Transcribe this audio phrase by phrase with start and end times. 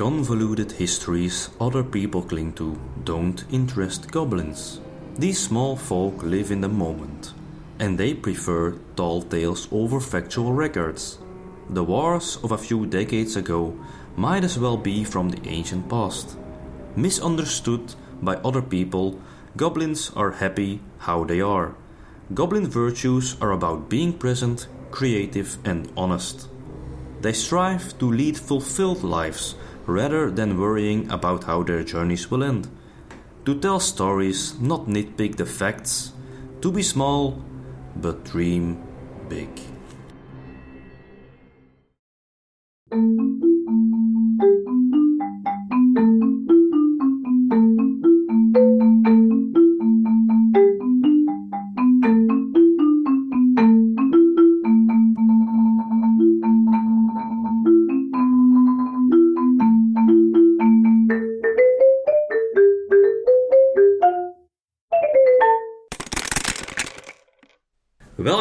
[0.00, 2.74] convoluted histories other people cling to
[3.04, 4.80] don't interest goblins.
[5.18, 7.34] These small folk live in the moment,
[7.78, 11.18] and they prefer tall tales over factual records.
[11.68, 13.78] The wars of a few decades ago
[14.16, 16.34] might as well be from the ancient past.
[16.96, 19.20] Misunderstood by other people,
[19.58, 21.74] goblins are happy how they are.
[22.32, 26.48] Goblin virtues are about being present, creative, and honest.
[27.20, 32.68] They strive to lead fulfilled lives rather than worrying about how their journeys will end.
[33.46, 36.12] To tell stories, not nitpick the facts.
[36.60, 37.42] To be small,
[37.96, 38.82] but dream
[39.28, 39.48] big.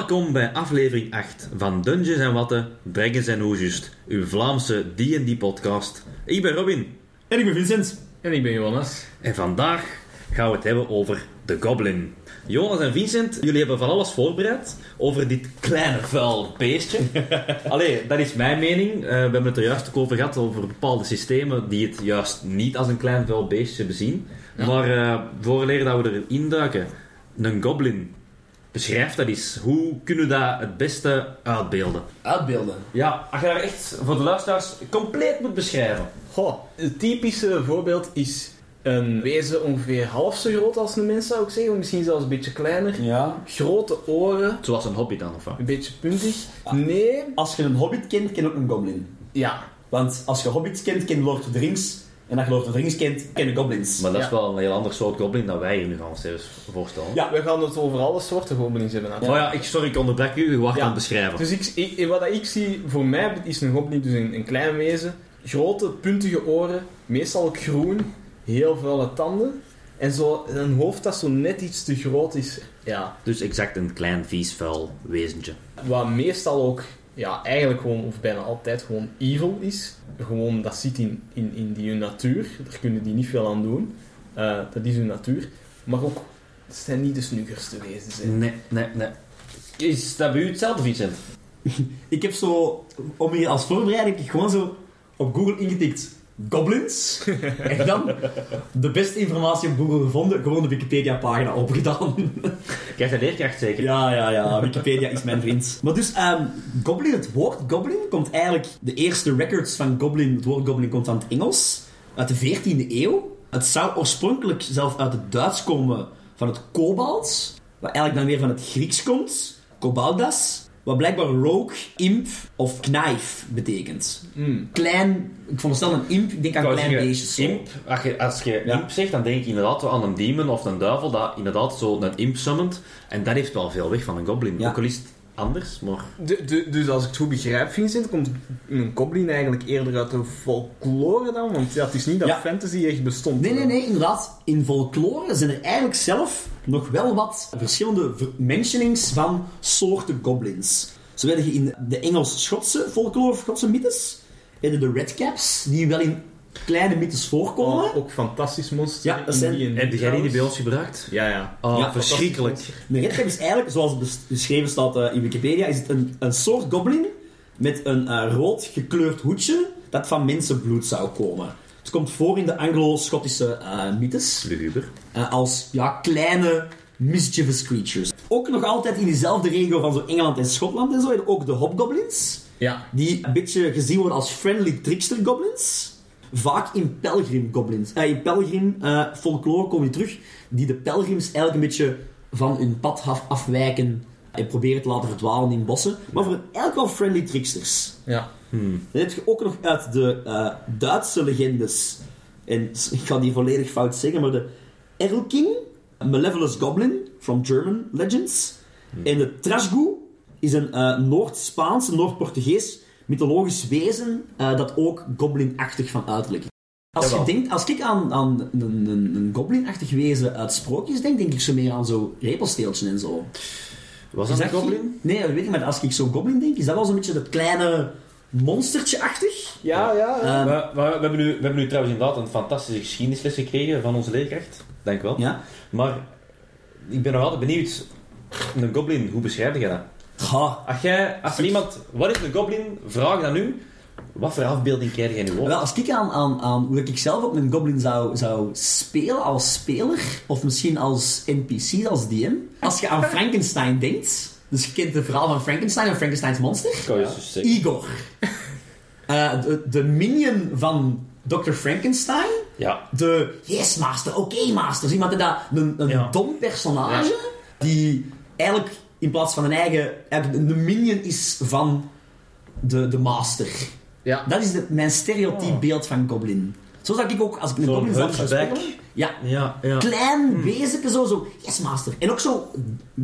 [0.10, 6.06] Welkom bij aflevering 8 van Dungeons en Watten, Dragons en Oejust, uw Vlaamse D&D podcast.
[6.26, 6.88] Ik ben Robin
[7.28, 8.06] En ik ben Vincent.
[8.22, 9.06] En ik ben Jonas.
[9.22, 9.84] en vandaag
[10.32, 12.14] gaan we het hebben over de Goblin.
[12.46, 17.00] Jonas en Vincent, jullie hebben van alles voorbereid over dit kleine vuil beestje.
[17.68, 18.94] Allee, dat is mijn mening.
[18.94, 22.44] Eh, we hebben het er juist ook over gehad, over bepaalde systemen die het juist
[22.44, 24.28] niet als een klein vuil beestje bezien.
[24.66, 26.88] Maar eh voordat dat we erin duiken,
[27.42, 28.14] een Goblin,
[28.72, 29.60] beschrijf dat eens.
[29.64, 32.02] Hoe kunnen we dat het beste uitbeelden?
[32.22, 32.76] Uitbeelden.
[32.92, 36.10] Ja, als je daar echt voor de luisteraars compleet moet beschrijven.
[36.34, 38.52] Goh, het typische voorbeeld is
[38.82, 41.78] een wezen ongeveer half zo groot als een mens, zou ik zeggen.
[41.78, 43.02] Misschien zelfs een beetje kleiner.
[43.04, 43.36] Ja.
[43.46, 45.60] Grote oren, Zoals een hobby dan, of wat?
[45.60, 46.36] een beetje puntig.
[46.72, 49.08] Nee, Als je een hobbit kent, ken je ook een goblin.
[49.32, 49.64] ja.
[49.90, 51.98] Want als je hobbits kent, ken je Lord of the Rings.
[52.30, 54.00] En als je Lord of the Rings kent, ken je goblins.
[54.02, 54.34] Maar dat is Ja.
[54.34, 56.34] wel een heel ander soort goblin dan wij hier nu gaan
[56.72, 57.08] voorstellen.
[57.14, 57.32] Ja.
[57.32, 59.12] We gaan het over alle soorten goblins hebben.
[59.22, 60.44] Oh ja, ik, sorry, ik onderbreek u.
[60.44, 60.82] U wacht Ja.
[60.82, 61.38] aan het beschrijven.
[61.38, 64.76] Dus ik, ik, wat ik zie, voor mij is een goblin dus een, een klein
[64.76, 65.16] wezen.
[65.46, 68.14] Grote, puntige oren, meestal ook groen,
[68.44, 69.62] heel vuile tanden.
[69.98, 72.60] En zo een hoofd dat zo net iets te groot is.
[72.84, 75.54] Ja, Dus exact een klein, vies, vuil wezentje.
[75.84, 76.84] Wat meestal ook,
[77.20, 79.96] ja, eigenlijk gewoon, of bijna altijd gewoon evil is.
[80.18, 82.48] Gewoon, dat zit in, in, in die hun natuur.
[82.64, 83.96] Daar kunnen die niet veel aan doen.
[84.34, 85.50] Eh, dat is hun natuur.
[85.84, 86.18] Maar ook,
[86.66, 88.30] het zijn niet de snuggers te wezen.
[88.30, 88.38] Hè.
[88.38, 89.10] Nee, nee, nee.
[89.78, 91.18] Is dat bij u hetzelfde, Vincent?
[92.08, 92.86] Ik heb zo,
[93.18, 94.78] om hier als voorbereiding, heb ik gewoon zo
[95.16, 96.10] op Google ingetikt
[96.50, 97.24] goblins.
[97.78, 98.12] en dan
[98.72, 100.42] de beste informatie op Google gevonden.
[100.44, 102.16] Gewoon de Wikipedia-pagina opgedaan.
[102.96, 103.84] Krijg je leerkracht zeker?
[103.84, 104.62] Ja, ja, ja.
[104.62, 105.80] Wikipedia is mijn vriend.
[105.84, 106.44] Maar dus, ehm,
[106.84, 108.68] goblin, het woord goblin komt eigenlijk...
[108.80, 111.82] De eerste records van goblin, het woord goblin komt van het Engels.
[112.16, 113.38] Uit de 14e eeuw.
[113.50, 117.54] Het zou oorspronkelijk zelf uit het Duits komen van het kobalts.
[117.80, 119.60] Wat eigenlijk dan weer van het Grieks komt.
[119.80, 120.69] Kobaldas.
[120.90, 124.24] Wat blijkbaar rogue, imp of knife betekent.
[124.34, 124.70] Mm.
[124.74, 125.32] Klein...
[125.48, 127.40] Ik veronderstel een imp, ik denk aan klein beestjes.
[127.40, 128.80] Imp, als je, als je Ja.
[128.80, 131.78] imp zegt, dan denk ik inderdaad wel aan een demon of een duivel dat inderdaad
[131.78, 132.82] zo een imp summont.
[133.10, 134.56] En dat heeft wel veel weg van een goblin.
[134.60, 134.70] Ja.
[134.70, 135.06] Ook al is het
[135.36, 136.04] anders, maar...
[136.26, 138.30] De, de, dus als ik het goed begrijp, Vincent, komt
[138.70, 141.52] een goblin eigenlijk eerder uit de folklore dan?
[141.54, 142.40] Want ja, het is niet dat Ja.
[142.40, 143.42] fantasy echt bestond.
[143.42, 144.38] Nee, nee, nee, inderdaad.
[144.44, 150.90] In folklore zijn er eigenlijk zelf nog wel wat verschillende mentionings van soorten goblins.
[151.14, 154.20] Zo werden je in de Engels-Schotse folklore of Schotse mythes,
[154.60, 156.22] hebben de redcaps, die wel in
[156.66, 157.84] kleine mythes voorkomen.
[157.84, 159.12] Oh, ook fantastisch monster.
[159.18, 161.08] Ja, dat zijn- Heb jij die bij ons gebruikt?
[161.12, 161.58] Ja, ja.
[161.62, 162.60] Oh, Ja, verschrikkelijk.
[162.92, 166.16] Een redcap is eigenlijk, zoals het bes- beschreven staat eh, in Wikipedia, is het een,
[166.20, 167.06] een soort goblin
[167.58, 171.56] met een eh, rood gekleurd hoedje dat van mensenbloed zou komen.
[171.80, 174.44] Het komt voor in de Anglo-Schottische eh, mythes.
[174.48, 174.90] Luguber.
[175.12, 176.68] eh, als ja, kleine
[177.00, 178.12] mischievous creatures.
[178.28, 181.46] Ook nog altijd in diezelfde regio van zo Engeland en Schotland en zo, je ook
[181.46, 182.40] de hobgoblins.
[182.58, 182.86] Ja.
[182.92, 185.94] Die een beetje gezien worden als friendly trickster goblins.
[186.34, 187.94] Vaak in pelgrim goblins.
[187.94, 190.18] Eh, in pelgrim eh, folklore komen die terug.
[190.50, 191.98] Die de pelgrims eigenlijk een beetje
[192.32, 195.98] van hun pad af, afwijken en proberen te laten verdwalen in bossen.
[196.14, 197.94] Maar voor eigenlijk wel friendly tricksters.
[198.04, 198.32] Ja.
[198.92, 201.98] Dan heb je ook nog uit de eh, Duitse legendes.
[202.46, 202.62] En
[202.92, 204.48] ik ga die volledig fout zeggen, maar de
[204.98, 205.48] Erlking,
[206.02, 208.54] a Malevolous Goblin from German Legends.
[209.04, 209.88] En de Trashgu
[210.40, 212.80] is een eh, Noord-Spaans, Noord-Portugees
[213.10, 216.50] mythologisch wezen eh, dat ook goblin-achtig van uiterlijk is.
[216.92, 221.18] Als, je denkt, als ik aan, aan een, een, een goblin-achtig wezen uit sprookjes denk,
[221.18, 223.26] denk ik zo meer aan zo repelsteeltje en zo.
[224.12, 225.00] Was Is dat een dat goblin?
[225.02, 227.14] Nee, dat weet ik, maar als ik zo goblin denk, is dat wel zo'n beetje
[227.14, 227.92] dat kleine,
[228.30, 229.56] monstertje-achtig.
[229.62, 229.98] Ja, ja.
[229.98, 230.20] ja.
[230.22, 233.82] Ehm, Maar, maar we, hebben nu, we hebben nu trouwens inderdaad een fantastische geschiedenisles gekregen
[233.82, 234.64] van onze leerkracht.
[234.84, 235.20] Dank wel.
[235.20, 235.42] ja.
[235.70, 235.98] Maar
[236.90, 237.86] ik ben nog altijd benieuwd.
[238.56, 239.80] Een goblin, hoe beschrijf je dat?
[240.30, 240.64] Ha.
[240.68, 241.80] Als, jij, als er iemand...
[241.92, 242.80] Wat is een goblin?
[242.88, 243.62] Vraag dan nu.
[244.14, 245.48] Wat voor afbeelding krijg jij nu op?
[245.48, 249.24] Wel, als ik aan, aan, aan hoe ik zelf op een goblin zou, zou spelen
[249.24, 252.32] als speler, of misschien als NPC, als DM.
[252.60, 256.72] Als je aan Frankenstein denkt, dus je kent het verhaal van Frankenstein en Frankensteins monster.
[256.76, 257.46] Zeggen.
[257.46, 257.86] Igor.
[259.06, 261.52] Eh, de, de minion van Dr.
[261.52, 262.30] Frankenstein.
[262.56, 262.80] Ja.
[262.92, 264.84] De yes master, oké master.
[264.84, 266.08] Dus iemand dat, een, een Ja.
[266.12, 267.16] dom personage,
[267.58, 268.06] die
[268.36, 271.90] eigenlijk in plaats van een eigen, een minion is van
[272.60, 273.48] de, de master.
[274.10, 274.26] Ja.
[274.28, 276.56] Dat is de, mijn stereotype beeld van goblin.
[276.82, 278.26] Zo zou ik ook, als ik een goblin hunchback.
[278.28, 278.58] spelen...
[278.94, 279.78] Ja, Ja, ja.
[279.78, 281.94] klein wezenke, zo, zo, yes master.
[282.00, 282.52] En ook zo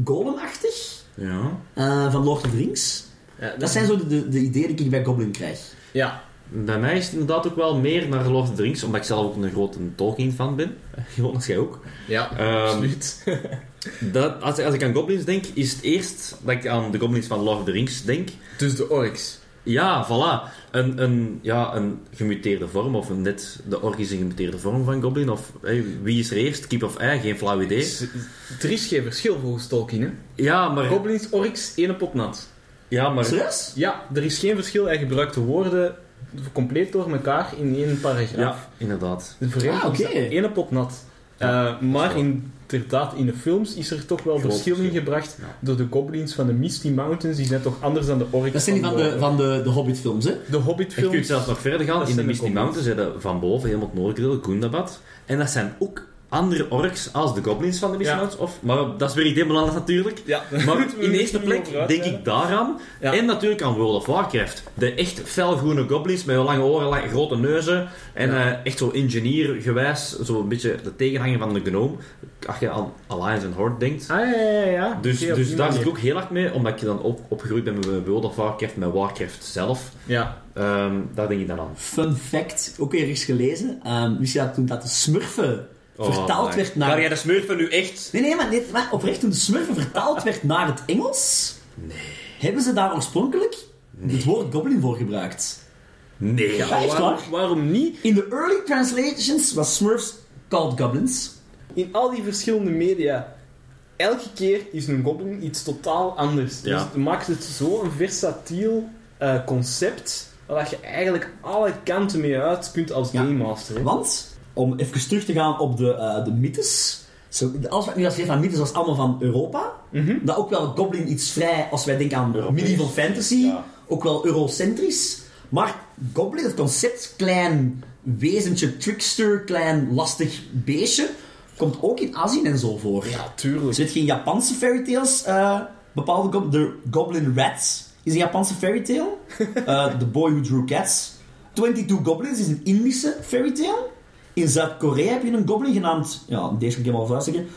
[0.06, 1.52] golemachtig, Ja.
[1.74, 3.04] eh, van Lord of the Rings.
[3.40, 5.60] Ja, Dat zijn zo de, de, de ideeën die ik bij goblin krijg.
[5.92, 6.24] ja.
[6.50, 9.08] Bij mij is het inderdaad ook wel meer naar Lord of the Rings, omdat ik
[9.08, 10.76] zelf ook een grote Tolkien-fan ben.
[11.16, 11.80] Gewoon als jij ook.
[12.08, 13.24] Ja, Ehm, absoluut.
[14.12, 17.28] Dat, als, als ik aan goblins denk, is het eerst dat ik aan de goblins
[17.28, 18.30] van Lord of the Rings denk.
[18.58, 19.40] Dus de orks.
[19.66, 20.54] Ja, voilà.
[20.72, 24.84] Een, een, ja, een gemuteerde vorm, of een net de ork is een gemuteerde vorm
[24.84, 25.30] van goblin.
[25.30, 26.68] Of hey, wie is er eerst?
[26.68, 27.20] Kip of ei?
[27.20, 27.88] Geen flauw idee.
[28.62, 30.10] Er is geen verschil volgens Tolkien, hè.
[30.36, 30.86] Ja, maar...
[30.86, 32.48] Goblins, orks, één pot nat.
[32.88, 33.26] Ja, maar...
[33.26, 33.72] Serieus?
[33.76, 34.86] Ja, er is geen verschil.
[34.86, 35.96] Hij gebruikt de woorden
[36.54, 38.36] compleet door elkaar in één paragraaf.
[38.38, 39.36] Ja, inderdaad.
[39.40, 40.18] De vereniging Ah, oké.
[40.18, 41.06] één pot nat.
[41.38, 42.16] Eh, maar
[42.74, 45.56] inderdaad, in de films is er toch wel Groot verschil in gebracht Ja.
[45.60, 47.38] door de goblins van de Misty Mountains.
[47.38, 49.70] Die zijn toch anders dan de orks Dat zijn die van de, van de, de
[49.70, 50.32] Hobbit-films, hè?
[50.32, 51.12] de Je Hobbit-films.
[51.14, 52.00] kunt zelfs nog verder gaan.
[52.00, 52.64] Dat In de zijn de Misty goblins.
[52.66, 55.00] Mountains hebben van boven helemaal het noordelijk deel, Gundabad.
[55.26, 56.02] En dat zijn ook
[56.36, 58.16] andere orks als de goblins van de Ja.
[58.16, 58.42] Mountains.
[58.42, 60.22] Of, maar dat is weer iets helemaal anders natuurlijk.
[60.26, 62.80] Ja, Maar in de eerste plek denk ik daaraan.
[63.02, 63.14] Ja.
[63.14, 64.64] En natuurlijk aan World of Warcraft.
[64.74, 67.88] De echt felgroene goblins met lange oren, lange, grote neuzen.
[68.14, 68.52] En Ja.
[68.52, 70.20] eh, echt zo engineer-gewijs.
[70.20, 71.94] Zo een beetje de tegenhanger van de gnome.
[72.48, 74.10] Als je aan Alliance en Horde denkt.
[74.10, 74.98] Ah, ja, ja, ja.
[75.02, 76.54] Dus, dus daar zit ik ook heel hard mee.
[76.54, 79.92] Omdat je dan op, opgegroeid bent met World of Warcraft, met Warcraft zelf.
[80.06, 80.42] Ja.
[80.54, 81.72] Ehm, daar denk ik dan aan.
[81.76, 83.80] Fun fact, ook weer eens gelezen.
[83.84, 85.68] Ehm wist je dat toen dat de smurfen
[85.98, 86.56] vertaald my.
[86.56, 86.90] werd naar...
[86.90, 88.10] Kan jij de smurfen nu echt...
[88.12, 91.54] Nee, nee, maar, nee, maar oprecht, toen de smurfen vertaald werd naar het Engels,
[92.40, 93.56] hebben ze daar oorspronkelijk
[94.08, 95.64] het woord goblin voor gebruikt.
[96.18, 96.56] Nee.
[96.56, 97.20] Ja, echt waarom, waar?
[97.30, 97.98] waarom niet?
[98.02, 100.14] In de early translations was smurfs
[100.50, 101.32] called goblins.
[101.74, 103.36] In al die verschillende media,
[103.96, 106.62] elke keer is een goblin iets totaal anders.
[106.64, 106.74] Ja.
[106.74, 112.72] Dus het maakt het zo'n versatiel eh, concept, waar je eigenlijk alle kanten mee uit
[112.72, 113.20] kunt als Ja.
[113.22, 113.76] Game Master.
[113.76, 113.82] hè.
[113.82, 117.00] Want, om even terug te gaan op de, eh, de mythes.
[117.30, 119.72] Zo, alles wat ik nu als geef van mythes was allemaal van Europa.
[119.92, 120.18] Mhm.
[120.22, 122.62] Dat ook wel goblin iets vrij, als wij denken aan Europees.
[122.62, 123.66] medieval fantasy, Ja.
[123.88, 125.22] ook wel eurocentrisch.
[125.50, 125.76] Maar
[126.14, 131.10] goblin, het concept klein wezentje, trickster, klein lastig beestje,
[131.58, 133.08] komt ook in Azië en zo voor.
[133.10, 133.68] Ja, tuurlijk.
[133.68, 135.60] Er zit geen Japanse fairy tales, eh,
[135.92, 139.10] bepaalde de Goblin Rats is een Japanse fairy tale.
[139.66, 141.12] Eh, The Boy Who Drew Cats.
[141.54, 143.88] 22 Goblins is een Indische fairy tale.
[144.36, 147.48] In Zuid-Korea heb je een goblin genaamd, ja, deze kan ik helemaal zeggen,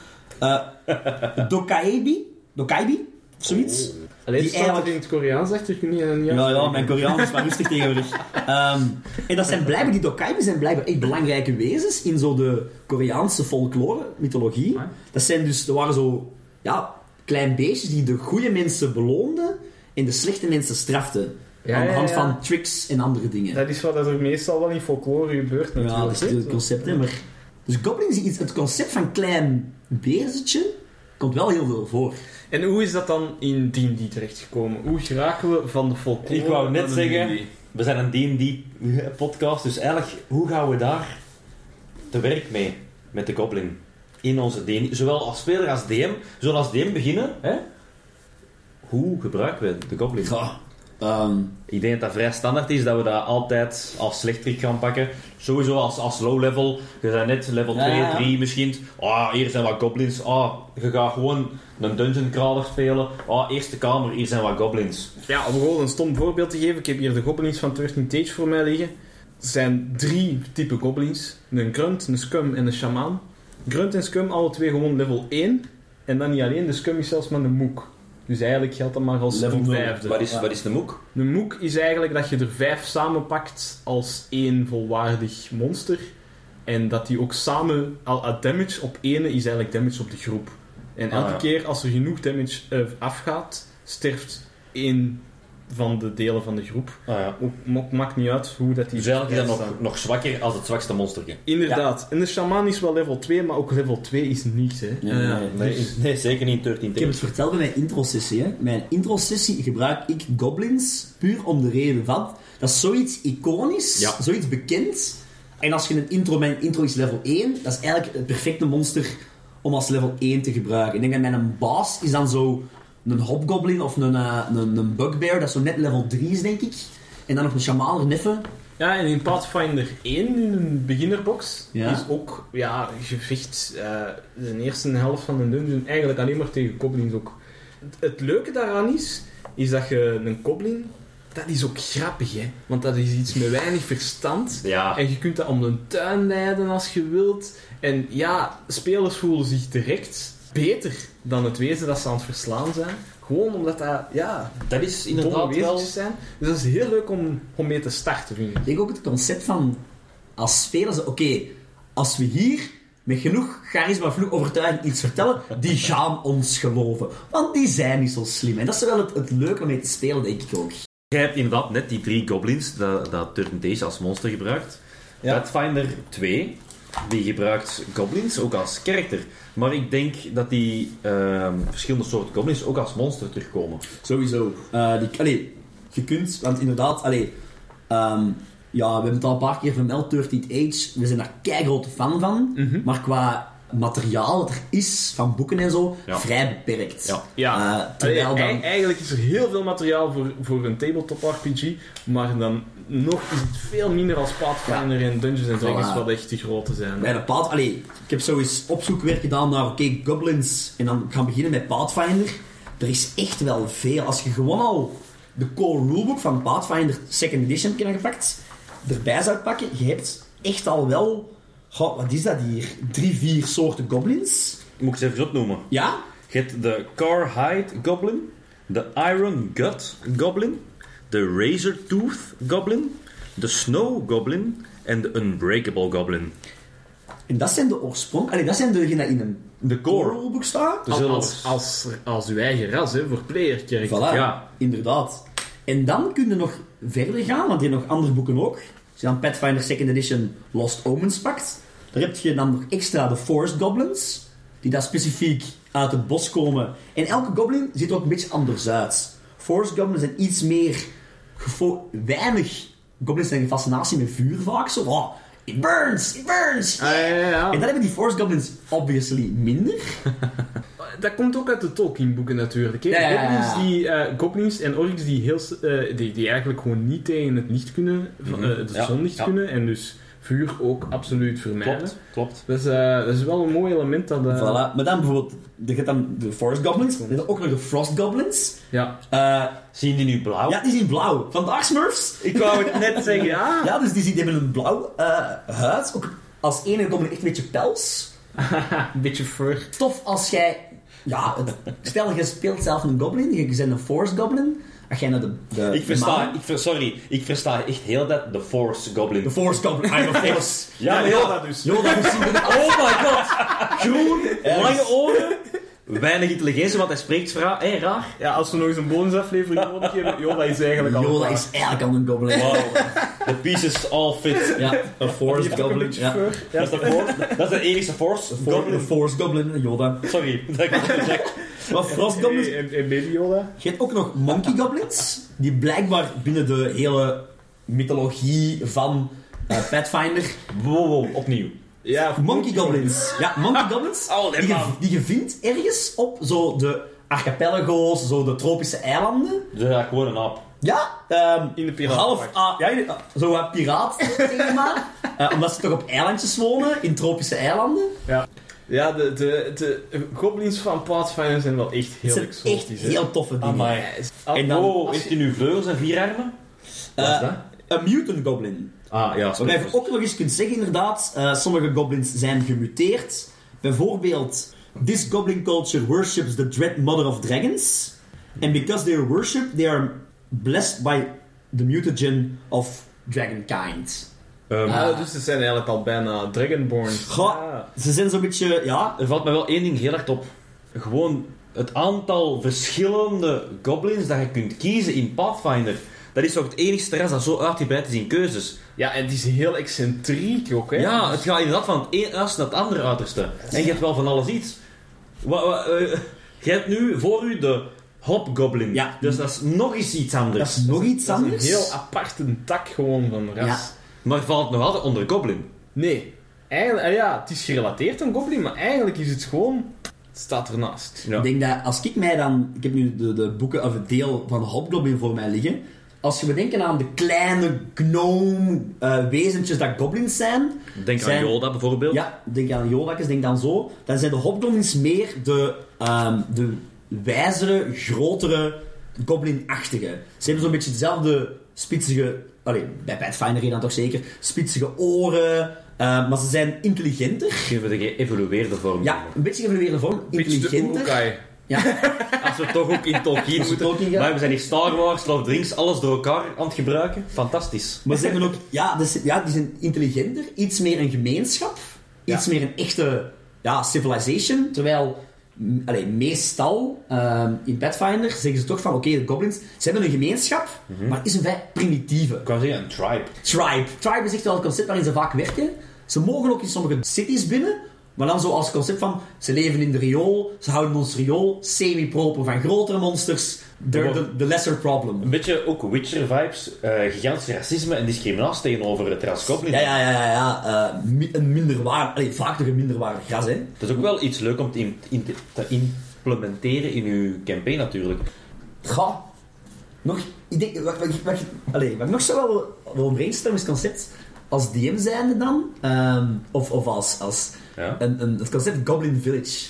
[0.42, 0.58] uh,
[1.49, 3.08] Dokaibi, Dokaibi,
[3.38, 3.90] of zoiets.
[4.25, 7.30] Alleen die eigenlijk- in het Koreaans achter, kun je een Ja, ja, mijn Koreaans is
[7.30, 8.11] maar rustig tegenwoordig.
[8.47, 8.82] Ehm,
[9.26, 13.44] en dat zijn blijkbaar, die Dokaibi zijn blijkbaar echt belangrijke wezens in zo de Koreaanse
[13.44, 14.78] folklore, mythologie.
[14.78, 14.85] Ah.
[15.11, 16.32] Dat zijn dus, er waren zo,
[16.62, 16.94] ja,
[17.25, 19.56] klein beestjes die de goede mensen beloonden
[19.94, 21.37] en de slechte mensen straften.
[21.68, 22.14] Ja, aan de ja, hand ja.
[22.14, 23.54] van tricks en andere dingen.
[23.54, 26.96] Dat is wat er meestal wel in folklore gebeurt ja, dat is het concept, hè.
[26.96, 27.12] Maar,
[27.64, 30.66] dus goblins, is iets- het concept van klein wezentje
[31.16, 32.14] komt wel heel veel voor.
[32.48, 34.80] En hoe is dat dan in D&D terechtgekomen?
[34.84, 37.38] Hoe geraken we van de folklore Ik wou net zeggen-?
[37.70, 41.18] We zijn een D&D-podcast, dus eigenlijk, hoe gaan we daar
[42.10, 42.75] te werk mee
[43.10, 43.78] met de goblin?
[44.20, 46.10] In onze D&D, zowel als speler als DM.
[46.38, 47.56] Zullen als DM beginnen, hè?
[48.80, 50.25] Hoe gebruiken we de goblin?
[50.30, 50.58] Ja,
[50.99, 51.37] ehm,
[51.67, 55.09] Ik denk dat dat vrij standaard is, dat we dat altijd als slechterik gaan pakken.
[55.37, 56.81] Sowieso als, als low level.
[57.00, 58.17] Je bent net level Ja, 2, ja, ja.
[58.17, 58.75] 3 misschien.
[59.00, 60.25] Ah, hier zijn wat goblins.
[60.25, 61.50] Ah, je gaat gewoon
[61.81, 63.09] een dungeon crawler spelen.
[63.26, 65.11] Ah, eerste kamer, hier zijn wat goblins.
[65.26, 66.78] Ja, om gewoon een stom voorbeeld te geven.
[66.78, 68.87] Ik heb hier de goblins van 13 Tage voor mij liggen.
[69.40, 71.37] Er zijn drie typen goblins.
[71.50, 73.21] Een grunt, een scum en een shamaan.
[73.69, 75.64] Grunt en scum alle twee gewoon level 1.
[76.05, 77.88] En dan niet alleen, de scum is zelfs maar een moek.
[78.28, 80.08] Dus eigenlijk geldt dat maar als Level een vijfde.
[80.08, 80.40] Wat is, Ja.
[80.40, 81.02] wat is de moek?
[81.14, 85.99] Een moek is eigenlijk dat je er vijf samenpakt als één volwaardig monster.
[86.64, 87.99] En dat die ook samen...
[88.02, 90.50] Al, al damage op ene is eigenlijk damage op de groep.
[90.94, 91.37] En Ah, elke ja.
[91.37, 95.23] keer als er genoeg damage eh, afgaat, sterft één
[95.75, 96.98] van de delen van de groep.
[97.06, 97.37] Ah, ja.
[97.40, 100.42] Ook, ook maakt niet uit hoe dat die Dus eigenlijk is dat nog, nog zwakker
[100.42, 101.37] als het zwakste monstertje.
[101.44, 102.06] Inderdaad.
[102.10, 104.96] En de shaman is wel level 2, maar ook level 2 is niks, hè.
[105.00, 105.38] Ja, ja.
[105.38, 108.42] Nee, nee, nee, zeker niet in 13 Ik heb het verteld bij mijn intro-sessie.
[108.42, 108.54] Hè.
[108.58, 112.30] Mijn intro-sessie gebruik ik goblins puur om de reden van...
[112.58, 114.22] Dat is zoiets iconisch, Ja.
[114.22, 115.16] zoiets bekend.
[115.58, 116.38] En als je een intro...
[116.38, 117.56] Mijn intro is level 1.
[117.62, 119.06] Dat is eigenlijk het perfecte monster
[119.60, 120.94] om als level 1 te gebruiken.
[120.94, 122.62] Ik denk dat mijn baas is dan zo
[123.11, 125.41] een hobgoblin of een, eh, een, een bugbear.
[125.41, 126.73] Dat zo net level 3 is, denk ik.
[127.27, 128.41] En dan nog een shaman neffen.
[128.77, 131.91] Ja, en in Pathfinder 1, in een beginnerbox, Ja.
[131.91, 134.00] is ook ja, gevecht eh,
[134.35, 137.33] de eerste helft van de dungeon eigenlijk alleen maar tegen goblins ook.
[137.79, 139.23] Het, het leuke daaraan is,
[139.55, 140.91] is dat je een goblin,
[141.33, 142.50] dat is ook grappig, hè.
[142.67, 144.61] Want dat is iets met weinig verstand.
[144.65, 144.97] Ja.
[144.97, 147.53] En je kunt dat om de tuin leiden als je wilt.
[147.81, 152.73] En ja, spelers voelen zich direct beter dan het wezen dat ze aan het verslaan
[152.75, 152.95] zijn.
[153.26, 155.78] Gewoon omdat dat, ja, Dat is inderdaad wel...
[155.78, 156.14] zijn.
[156.38, 158.59] Dus dat is heel leuk om, om mee te starten, vind ik.
[158.59, 159.78] Ik denk ook het concept van...
[160.35, 161.40] Als speler, zo, oké,
[161.95, 162.61] als we hier
[163.02, 167.09] met genoeg charisma, genoeg overtuiging iets vertellen, die gaan ons geloven.
[167.31, 168.59] Want die zijn niet zo slim.
[168.59, 170.71] En dat is wel het, het leuke om mee te spelen, denk ik ook.
[171.09, 174.81] Jij hebt inderdaad net die drie goblins dat, dat Days als monster gebruikt.
[175.21, 175.38] Ja.
[175.38, 176.57] Pathfinder 2,
[177.09, 179.26] die gebruikt goblins ook als karakter.
[179.55, 183.78] Maar ik denk dat die ehm, verschillende soorten goblins ook als monster terugkomen.
[184.02, 184.52] Sowieso.
[184.71, 185.55] Eh, die, allee,
[185.93, 187.33] je kunt, want inderdaad, allee,
[187.87, 188.23] ehm,
[188.71, 191.88] ja, we hebben het al een paar keer vermeld, 13th Age, we zijn daar keigrote
[191.88, 192.81] fan van, Mhm.
[192.85, 196.18] maar qua materiaal dat er is, van boeken en zo, Ja.
[196.18, 197.06] vrij beperkt.
[197.06, 197.22] Ja.
[197.34, 198.46] Ja, Eh, terwijl Allee, dan...
[198.48, 201.72] ei- eigenlijk is er heel veel materiaal voor, voor een tabletop RPG,
[202.04, 205.94] maar dan nog is het veel minder als Pathfinder en Dungeons and Dragons, Voilà.
[205.94, 207.00] wat echt de grote zijn.
[207.00, 207.50] Bij de Path...
[207.50, 207.70] Allee,
[208.04, 210.72] ik heb zo eens opzoekwerk gedaan naar, oké, goblins.
[210.76, 212.30] En dan gaan we beginnen met Pathfinder.
[212.78, 214.02] Er is echt wel veel.
[214.04, 215.00] Als je gewoon al
[215.34, 218.38] de core rulebook van Pathfinder Second Edition heb gepakt,
[218.88, 221.37] erbij zou pakken, je hebt echt al wel...
[221.78, 222.68] Goh, wat is dat hier?
[222.90, 224.58] Drie, vier soorten goblins.
[224.78, 225.58] Moet ik ze even opnoemen?
[225.68, 225.97] Ja?
[226.28, 228.30] Je hebt de Carhide Goblin,
[228.66, 230.61] de Iron Gut Goblin,
[231.08, 232.94] de Razor Tooth Goblin,
[233.35, 236.32] de Snow Goblin en de Unbreakable Goblin.
[237.26, 238.30] En dat zijn de oorsprong...
[238.30, 240.76] Allee, dat zijn degenen die in een De core staan.
[240.85, 243.99] Dus Als, als, als, als uw eigen ras, hè, voor player character.
[243.99, 244.49] Voilà, Ja.
[244.56, 245.26] inderdaad.
[245.64, 248.54] En dan kun je nog verder gaan, want je hebt nog andere boeken ook.
[248.92, 251.61] Als je dan Pathfinder Second Edition Lost Omens pakt,
[251.92, 254.26] daar heb je dan nog extra de Forest Goblins,
[254.61, 256.75] die daar specifiek uit het bos komen.
[256.95, 259.16] En elke goblin ziet er ook een beetje anders uit.
[259.37, 260.85] Forest Goblins zijn iets meer...
[261.37, 262.66] gefo- Weinig
[263.04, 264.68] goblins zijn een fascinatie met vuur vaak.
[264.68, 265.11] Zo, oh,
[265.45, 266.80] it burns, it burns.
[266.80, 267.45] Ah, ja, ja, ja.
[267.45, 269.75] En dan hebben die Forest Goblins obviously minder.
[271.00, 272.85] Dat komt ook uit de Tolkien-boeken natuurlijk.
[272.85, 272.90] Hè?
[272.90, 273.42] Ja, ja, ja, ja.
[273.42, 277.37] Goblins, die, eh, goblins en orks die, heel, eh, die, die eigenlijk gewoon niet tegen
[277.37, 279.25] het licht kunnen, van, eh, de Ja, zonlicht ja.
[279.25, 279.97] kunnen, en dus
[280.28, 281.76] vuur ook absoluut vermijden.
[281.76, 282.42] Klopt, klopt.
[282.47, 284.26] Dus eh, dat is wel een mooi element dat...
[284.26, 284.75] eh, Voilà.
[284.75, 285.32] Maar dan bijvoorbeeld,
[285.66, 288.54] je hebt dan de Forest Goblins, je hebt ook nog de Frost Goblins.
[288.70, 288.99] Ja.
[289.11, 290.50] Eh, Zien die nu blauw?
[290.50, 291.26] Ja, die zien blauw.
[291.30, 292.14] Vandaag Smurfs.
[292.23, 293.62] Ik wou het net zeggen, ja.
[293.64, 295.06] Ja, dus die, zien, die hebben een blauw eh,
[295.47, 295.92] huid.
[295.97, 298.11] Ook als enige goblin echt een beetje pels.
[298.94, 299.68] Een beetje fur.
[299.78, 300.56] Tof als jij...
[301.02, 304.62] Ja, het- stel je speelt zelf een goblin, je bent een forest goblin.
[304.90, 305.33] Als jij naar de...
[305.49, 309.23] de Ik versta, ik ver, sorry, ik versta echt heel dat de Force Goblin.
[309.23, 309.92] De forest goblin.
[309.99, 310.66] I'm a force.
[310.76, 311.38] Ja, ja.
[311.38, 311.62] dus.
[311.62, 312.21] Yoda zien...
[312.59, 313.26] Oh my god!
[313.78, 315.37] Groen, lange oren,
[315.88, 318.07] weinig intelligentie, want hij spreekt vra- eh, raar.
[318.18, 321.49] Ja, als we nog eens een bonusaflevering nodig hebben, Yoda is eigenlijk al Yoda is
[321.52, 322.38] eigenlijk al een goblin.
[322.38, 322.54] Wow,
[323.26, 324.54] the pieces all fit.
[324.59, 325.92] Ja, een een goblin.
[325.92, 326.14] Ja.
[326.50, 328.80] Dat is de, for- dat is de enige Force For, Goblin.
[328.80, 329.99] forest goblin, Yoda.
[330.07, 331.33] Sorry, dat ik.
[331.73, 332.49] Maar frost goblins...
[332.49, 333.52] En, en baby Yoda.
[333.57, 337.25] Je hebt ook nog monkey goblins, die blijkbaar binnen de hele
[337.64, 339.11] mythologie van
[339.47, 340.23] eh, Pathfinder...
[340.62, 341.47] Wow, wow, opnieuw.
[341.88, 343.12] Ja, Monkey goblins.
[343.18, 344.09] Ja, monkey goblins.
[344.11, 349.42] Oh, die, je, die je vindt ergens op zo de archipelago's, zo de tropische eilanden.
[349.52, 350.40] Dus ja, gewoon een aap.
[350.61, 352.07] Ja, ehm, In de piratenpak.
[352.35, 352.52] half...
[352.52, 354.73] ah, ja, in- zo wat piraat-thema.
[355.18, 357.85] Eh, omdat ze toch op eilandjes wonen, in tropische eilanden.
[358.07, 358.26] Ja,
[358.66, 362.52] ja de, de, de goblins van Pathfinder zijn wel echt heel exotisch.
[362.52, 363.54] echt heel toffe dingen.
[363.54, 363.83] Amai.
[364.25, 366.35] En dan- oh, heeft hij nu vleugels en vier armen?
[366.95, 367.30] Eh, dat?
[367.68, 368.73] een mutant goblin.
[368.90, 373.28] Ah, ja, Waarbij je ook nog eens kunt zeggen, inderdaad, eh, sommige goblins zijn gemuteerd.
[373.61, 374.54] Bijvoorbeeld,
[374.85, 377.95] this goblin culture worships the dread mother of dragons.
[378.40, 379.90] And because they are worshipped, they are
[380.28, 381.02] blessed by
[381.57, 384.16] the mutagen of dragonkind.
[384.49, 386.92] Ehm, Ah, dus ze zijn eigenlijk al bijna Dragonborn.
[387.09, 387.59] Goh.
[387.80, 388.95] Ze zijn zo'n beetje, ja...
[388.99, 390.25] Er valt me wel één ding heel hard op.
[390.78, 395.75] gewoon het aantal verschillende goblins dat je kunt kiezen in Pathfinder.
[396.20, 398.58] Dat is toch het enige ras dat zo uitgebreid is in keuzes.
[398.75, 400.76] Ja, en het is heel excentriek ook, hè.
[400.76, 403.28] Ja, het gaat inderdaad van het ene uiterste naar het andere uiterste.
[403.50, 404.56] En je hebt wel van alles iets.
[405.22, 405.98] Wa, wa, eh,
[406.38, 407.62] je hebt nu voor u de
[408.00, 408.75] Hobgoblin.
[408.75, 408.98] Ja.
[409.00, 410.56] Dus dat is nog eens iets Dat anders.
[410.56, 411.42] is nog iets Dat is anders.
[411.42, 413.46] een heel aparte tak gewoon van ras.
[413.46, 413.58] Ja.
[414.02, 415.44] Maar valt nog altijd onder Goblin.
[415.72, 416.14] Nee.
[416.48, 419.64] Eigenlijk, eh, ja, het is gerelateerd aan Goblin, maar eigenlijk is het gewoon...
[419.82, 421.04] Het staat ernaast.
[421.08, 421.16] Ja.
[421.16, 422.50] Ik denk dat als ik mij dan...
[422.56, 425.62] Ik heb nu de, de boeken of het deel van de Hobgoblin voor mij liggen.
[426.00, 430.52] Als je bedenkt aan de kleine gnome eh, wezentjes dat goblins zijn...
[430.85, 431.95] Denk Zijn- aan Yoda bijvoorbeeld.
[431.95, 433.71] Ja, denk aan Jodakes, denk dan zo.
[433.85, 436.52] Dan zijn de hobgoblins meer de, ehm, de
[436.88, 438.55] wijzere, grotere,
[439.07, 439.99] goblin-achtige.
[440.17, 442.17] Ze hebben zo'n beetje dezelfde spitsige...
[442.43, 444.00] Allee, bij Pathfinder dan toch zeker.
[444.21, 445.57] Spitsige oren.
[445.76, 447.33] eh, maar ze zijn intelligenter.
[447.33, 448.83] Geven de geëvolueerde vorm.
[448.83, 450.00] Ja, een beetje geëvolueerde vorm.
[450.11, 451.19] Intelligenter.
[451.49, 451.81] Ja,
[452.28, 453.59] Als we toch ook in Tolkien moeten.
[453.59, 453.90] Tolkien.
[453.90, 456.55] Maar we zijn hier Star Wars, Lord of the Rings, alles door elkaar aan het
[456.55, 457.05] gebruiken.
[457.09, 457.81] Fantastisch.
[457.85, 458.35] maar ze hebben ook...
[458.50, 460.25] Ja, dus, ja, die zijn intelligenter.
[460.35, 461.59] Iets meer een gemeenschap.
[462.05, 464.49] Iets meer een echte ja, civilization.
[464.52, 465.07] Terwijl...
[465.64, 469.90] Allee, meestal ehm, in Pathfinder zeggen ze toch van oké, de goblins, ze hebben een
[469.90, 470.49] gemeenschap,
[470.88, 472.14] maar is een vrij primitieve.
[472.14, 473.05] Ik wou zeggen, een tribe.
[473.23, 473.64] Tribe.
[473.78, 475.50] Tribe is echt wel het concept waarin ze vaak werken.
[475.87, 477.59] Ze mogen ook in sommige cities binnen,
[477.99, 480.97] maar dan zo als het concept van ze leven in de riool, ze houden ons
[480.97, 483.38] riool semi-proper van grotere monsters.
[483.71, 485.02] The, the lesser problem.
[485.02, 486.50] Een beetje ook Witcher-vibes.
[486.61, 489.52] eh gigantisch racisme en discriminatie tegenover het ras Goblin.
[489.52, 490.12] Ja, ja, ja, ja.
[490.12, 490.43] ja.
[490.75, 493.43] eh, mi- een minderwaardig, allee, vaak toch een minderwaardig ras, hè.
[493.59, 497.59] Dat is ook wel iets leuk om te, in- in- te implementeren in uw campaign
[497.59, 498.00] natuurlijk.
[498.62, 499.00] Ga.
[499.83, 501.18] Nog, ik denk, wat, wat, wat,
[501.53, 502.44] allee, wat ik nog zo wel
[502.75, 503.88] wil brainstormen is concept
[504.29, 509.47] als DM zijnde dan, ehm, of, of als, als Ja, een, het concept Goblin Village.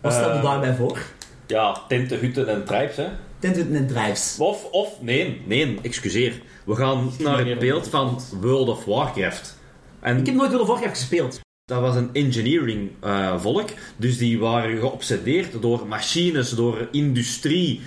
[0.00, 0.98] Wat stel je Eh, daarbij voor?
[1.46, 3.06] ja tenten, hutten en tribes, hè.
[3.38, 4.36] Tenten en drijfs.
[4.38, 6.40] Of, of, nee, nee, excuseer.
[6.66, 9.58] We gaan naar het beeld van World of Warcraft.
[10.00, 11.40] En Ik heb nooit World of Warcraft gespeeld.
[11.64, 13.68] dat was een engineering eh, volk.
[13.96, 17.80] Dus die waren geobsedeerd door machines, door industrie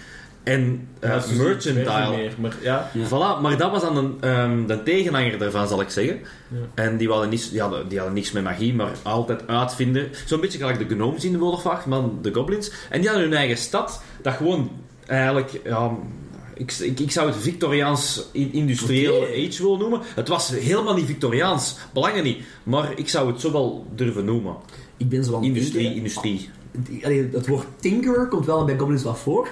[0.44, 2.18] en Ja, mercantile.
[2.18, 2.92] meer, maar ja.
[2.94, 3.06] Ja.
[3.08, 6.20] Voilà, maar dat was dan een, ehm, de tegenhanger daarvan, zal ik zeggen.
[6.48, 6.58] Ja.
[6.84, 10.08] En die hadden, niets, die, hadden, die hadden niks met magie, maar altijd uitvinden.
[10.26, 12.72] Zo'n beetje gelijk de gnomes in de World of maar de goblins.
[12.90, 14.72] En die hadden hun eigen stad, dat gewoon
[15.06, 15.62] eigenlijk...
[15.64, 15.98] Ja,
[16.54, 20.00] ik, ik, ik zou het Victoriaans in- industrieel age willen noemen.
[20.16, 22.38] Het was helemaal niet Victoriaans, belangen niet.
[22.64, 24.56] Maar ik zou het zo wel durven noemen.
[24.98, 25.98] Ik ben zo aan het Industrie, denken.
[25.98, 26.50] industrie.
[27.04, 29.48] Allee, het woord tinkerer komt wel bij Goblins wat voor.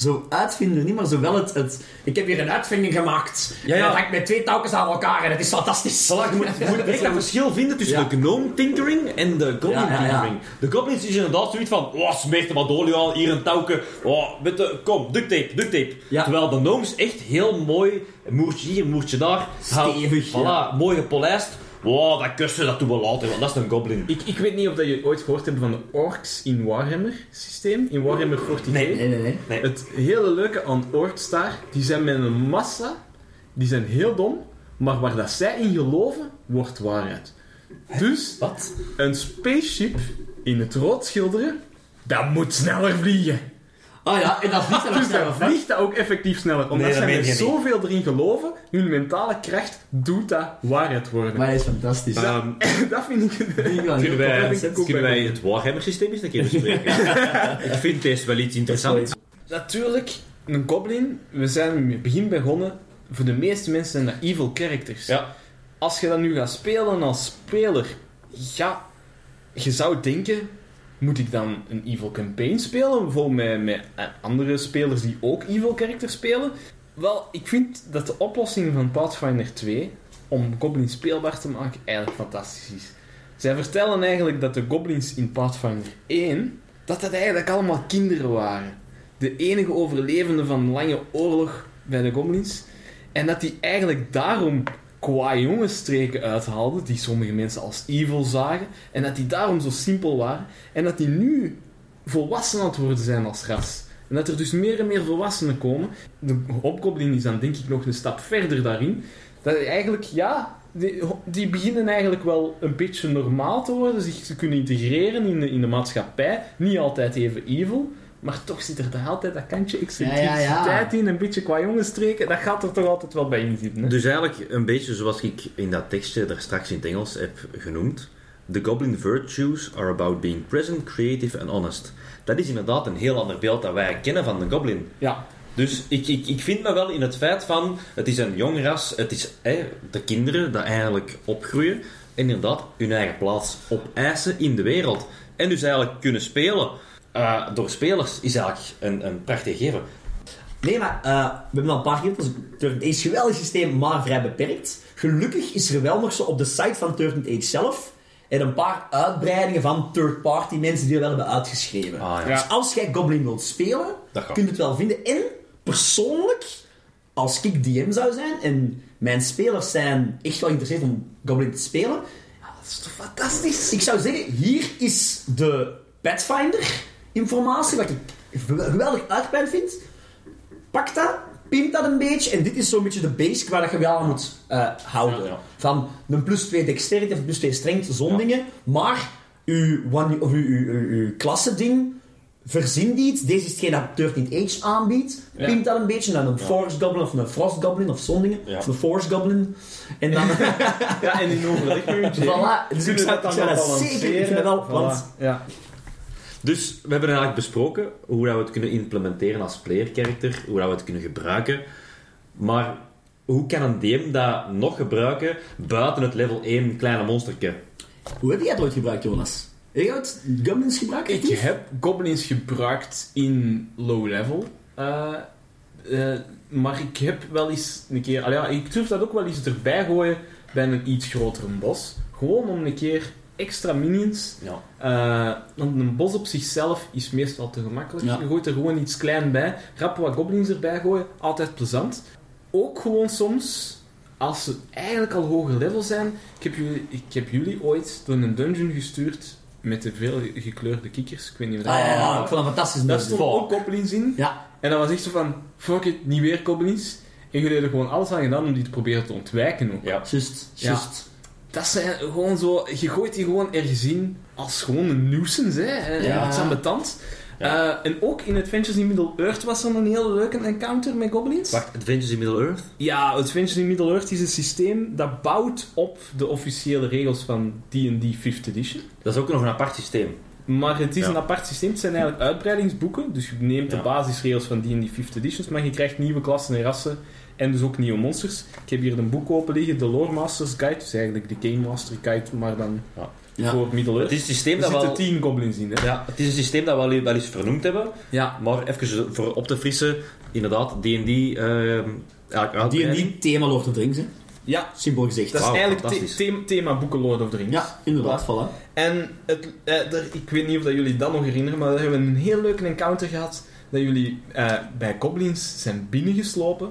[0.00, 1.84] Zo uitvinder niet, maar zowel het, het...
[2.04, 3.54] Ik heb hier een uitvinding gemaakt.
[3.64, 3.80] Ja, ja.
[3.80, 6.04] En dat hangt met twee touwtjes aan elkaar en het is fantastisch.
[6.12, 8.04] Voilà, je moet, je moet dat verschil vinden tussen Ja.
[8.08, 10.38] de gnome tinkering en de goblin tinkering.
[10.60, 14.28] De goblins is inderdaad zoiets van, oh, smeert de madolie aan, hier een touwke, oh,
[14.42, 15.94] met de, kom, duct tape, duct tape.
[16.08, 19.48] Terwijl de gnomes echt heel mooi, moertje hier, moertje daar.
[19.62, 20.72] Stevig, Voilà, ja.
[20.78, 21.48] mooi gepolijst.
[21.82, 24.04] Wow, dat kussen, dat doen we later, want dat is een goblin.
[24.06, 27.12] Ik, ik weet niet of dat je ooit gehoord hebt van de orks in Warhammer
[27.30, 28.70] systeem, in Warhammer 40k.
[28.70, 28.94] Nee.
[28.96, 29.60] Nee, nee, nee.
[29.60, 32.96] Het hele leuke aan orks daar, die zijn met een massa,
[33.52, 34.38] die zijn heel dom,
[34.76, 37.34] maar waar dat zij in geloven, wordt waarheid.
[37.98, 38.72] Dus, Wat?
[38.96, 39.98] een spaceship
[40.44, 41.60] in het rood schilderen,
[42.02, 43.40] dat moet sneller vliegen.
[44.02, 45.46] Ah ja, en dat vliegt dan ook Dus sneller, dat hè?
[45.46, 46.70] vliegt dat ook effectief sneller.
[46.70, 47.38] Omdat Nee, dat zij meen er je niet.
[47.38, 51.36] zoveel erin geloven, hun mentale kracht doet dat waarheid worden.
[51.36, 52.16] Maar dat is fantastisch.
[52.16, 52.48] Ehm,
[52.90, 53.30] dat vind ik...
[53.32, 56.22] vind ik wel een kunnen heel wij, ik ook kunnen bij wij het Warhammer-systeem eens
[56.22, 56.92] een keer bespreken?
[57.72, 59.12] ik vind deze wel iets interessants.
[59.48, 60.10] Natuurlijk,
[60.46, 62.78] een goblin, we zijn in het begin begonnen,
[63.10, 65.06] voor de meeste mensen zijn dat evil characters.
[65.06, 65.34] Ja.
[65.78, 67.86] Als je dat nu gaat spelen als speler,
[68.54, 68.86] ja,
[69.52, 70.48] je zou denken,
[71.00, 73.02] moet ik dan een evil campaign spelen?
[73.02, 76.52] Bijvoorbeeld met, met eh, andere spelers die ook evil characters spelen?
[76.94, 79.90] Wel, ik vind dat de oplossing van Pathfinder 2
[80.28, 82.92] om goblins speelbaar te maken eigenlijk fantastisch is.
[83.36, 88.78] Zij vertellen eigenlijk dat de goblins in Pathfinder 1, dat dat eigenlijk allemaal kinderen waren.
[89.18, 92.64] De enige overlevenden van lange oorlog bij de goblins.
[93.12, 94.62] En dat die eigenlijk daarom
[95.00, 98.66] qua-jongensstreken uithaalden, die sommige mensen als evil zagen.
[98.92, 100.46] En dat die daarom zo simpel waren.
[100.72, 101.58] En dat die nu
[102.06, 103.84] volwassen aan het worden zijn als ras.
[104.08, 105.88] En dat er dus meer en meer volwassenen komen.
[106.18, 109.04] De hobgoblin is dan denk ik nog een stap verder daarin.
[109.42, 114.02] Dat eigenlijk, ja, die, die beginnen eigenlijk wel een beetje normaal te worden.
[114.02, 116.42] Zich te kunnen integreren in de, in de maatschappij.
[116.56, 117.92] Niet altijd even evil.
[118.20, 121.06] Maar toch zit er daar altijd dat kantje excentriciteit Ja, in.
[121.06, 122.28] Een beetje qua jongensstreken.
[122.28, 123.82] Dat gaat er toch altijd wel bij in zitten.
[123.82, 123.88] Hè?
[123.88, 127.38] Dus eigenlijk een beetje zoals ik in dat tekstje daar straks in het Engels heb
[127.58, 128.08] genoemd.
[128.52, 131.92] The goblin virtues are about being present, creative and honest.
[132.24, 134.88] Dat is inderdaad een heel ander beeld dat wij kennen van de goblin.
[134.98, 135.26] Ja.
[135.54, 138.62] Dus ik, ik, ik vind me wel in het feit van, het is een jong
[138.62, 141.82] ras, het is hè, de kinderen die eigenlijk opgroeien
[142.14, 145.08] en inderdaad hun eigen plaats opeisen in de wereld.
[145.36, 146.70] En dus eigenlijk kunnen spelen
[147.12, 149.82] eh, door spelers is eigenlijk een, een prachtig gegeven.
[150.60, 152.14] Nee, maar eh, we hebben al een paar keer
[152.58, 154.78] Turn Age is een geweldig systeem, maar vrij beperkt.
[154.94, 157.92] Gelukkig is er wel nog zo op de site van Turn Age zelf
[158.28, 162.00] en een paar uitbreidingen van third-party mensen die er wel hebben uitgeschreven.
[162.00, 162.34] Ah, ja.
[162.34, 165.04] Dus als jij Goblin wilt spelen, kun je het wel vinden.
[165.04, 165.22] En
[165.62, 166.46] persoonlijk,
[167.12, 171.58] als ik DM zou zijn en mijn spelers zijn echt wel geïnteresseerd om Goblin te
[171.58, 172.00] spelen,
[172.40, 173.72] ja, dat is toch fantastisch.
[173.72, 177.98] Ik zou zeggen, hier is de Pathfinder informatie, wat ik
[178.46, 179.72] geweldig uitgebreid vind.
[180.70, 181.18] Pak dat,
[181.48, 183.98] pimp dat een beetje en dit is zo'n beetje de basic waar dat je wel
[183.98, 185.18] aan moet eh, houden.
[185.18, 185.38] Ja, ja.
[185.56, 188.44] Van een plus 2 dexterity of plus 2 strength, zo'n dingen.
[188.64, 189.08] Maar
[189.44, 191.92] uw, one, of uw, uw, uw, uw klasse-ding,
[192.44, 193.22] verzin die iets.
[193.22, 195.22] Deze is hetgeen dat 13 Age aanbiedt.
[195.36, 195.46] Ja.
[195.46, 196.12] Pimp dat een beetje.
[196.12, 198.38] Dan een Force Goblin of een Frost Goblin of zo'n dingen.
[198.58, 199.56] Of een Force Goblin.
[199.98, 200.26] En dan...
[201.02, 202.76] ja, en in overleg met je voilà.
[202.76, 204.42] Dus ik zou, dat dan zeker...
[204.42, 204.70] Voilà.
[204.70, 205.04] Want.
[206.40, 210.58] Dus we hebben eigenlijk besproken hoe dat we het kunnen implementeren als player character, hoe
[210.58, 211.60] dat we het kunnen gebruiken.
[212.32, 212.76] Maar
[213.24, 217.54] hoe kan een DM dat nog gebruiken buiten het level 1 kleine monsterke?
[218.20, 219.48] hoe heb jij het ooit gebruikt, Jonas?
[219.72, 221.10] Heb ooit Goblins gebruikt?
[221.10, 224.44] Ik heb goblins gebruikt in low level.
[224.74, 225.14] eh,
[226.12, 228.22] eh, maar ik heb wel eens een keer...
[228.22, 230.16] al ja, ik durf dat ook wel eens erbij gooien
[230.54, 231.96] bij een iets grotere bos.
[232.18, 234.34] Gewoon om een keer extra minions...
[234.42, 234.62] Ja.
[234.78, 238.06] eh, want een bos op zichzelf is meestal te gemakkelijk.
[238.06, 238.18] Ja.
[238.20, 239.56] Je gooit er gewoon iets klein bij.
[239.76, 241.06] Rap wat goblins erbij gooien.
[241.18, 242.02] Altijd plezant.
[242.50, 243.78] Ook gewoon soms...
[244.16, 246.06] Als ze eigenlijk al hoger level zijn...
[246.38, 250.90] Ik heb jullie, ik heb jullie ooit door een dungeon gestuurd met de veel gekleurde
[250.90, 251.30] kikkers.
[251.30, 251.74] Ik weet niet of dat...
[251.74, 252.82] Ah, ja, ja, ik vond dat fantastisch.
[252.82, 254.14] Daar Dat stonden ook goblins in.
[254.16, 254.46] Ja.
[254.60, 256.98] En dat was echt zo van, fuck it, niet weer goblins.
[257.30, 259.84] En jullie hebben er gewoon alles aan gedaan om die te proberen te ontwijken ook.
[259.84, 260.02] Ja.
[260.10, 261.09] Juist, juist.
[261.50, 265.96] Dat zijn gewoon zo, je gooit die gewoon ergens in als gewoon een nuisance, hè.
[265.96, 266.24] Ja.
[266.24, 267.00] Het is ambetant.
[267.38, 271.50] Eh, en ook in Adventures in Middle-earth was er een hele leuke encounter met goblins.
[271.50, 272.62] Wacht, Adventures in Middle-earth?
[272.76, 278.04] Ja, Adventures in Middle-earth is een systeem dat bouwt op de officiële regels van D&D
[278.16, 278.82] 5th edition.
[279.02, 280.16] Dat is ook nog een apart systeem.
[280.44, 281.08] Maar het is Ja.
[281.10, 281.70] een apart systeem.
[281.70, 283.12] Het zijn eigenlijk uitbreidingsboeken.
[283.12, 283.76] Dus je neemt Ja.
[283.76, 286.98] de basisregels van D&D 5th editions, maar je krijgt nieuwe klassen en rassen.
[287.40, 288.44] En dus ook nieuwe monsters.
[288.64, 290.78] Ik heb hier een boek open liggen, de Lore Masters Guide.
[290.78, 292.80] Dus eigenlijk de Game Master Guide, maar dan
[293.34, 293.50] Ja.
[293.50, 294.10] voor Middle-earth.
[294.10, 294.96] Het is een systeem Er dat zitten wel...
[294.96, 295.84] tien goblins in, hè.
[295.84, 297.88] Ja, het is een systeem dat we wel, wel eens vernoemd hebben.
[298.10, 298.38] Ja.
[298.42, 299.96] Maar even voor op te frissen,
[300.32, 300.86] inderdaad, D&D...
[300.86, 301.88] ehm
[302.28, 303.12] eigenlijk uitbreiding.
[303.14, 304.04] D&D thema Lord of the Rings, hè.
[304.44, 305.32] Ja, Simpel gezegd.
[305.32, 307.52] dat is eigenlijk the- thema boeken Lord of the Rings.
[307.52, 308.72] Ja, inderdaad, voilà.
[308.72, 311.80] En het, eh, er- ik weet niet of dat jullie dat nog herinneren, maar we
[311.80, 313.44] hebben een heel leuke encounter gehad.
[313.70, 316.70] Dat jullie eh, bij goblins zijn binnengeslopen.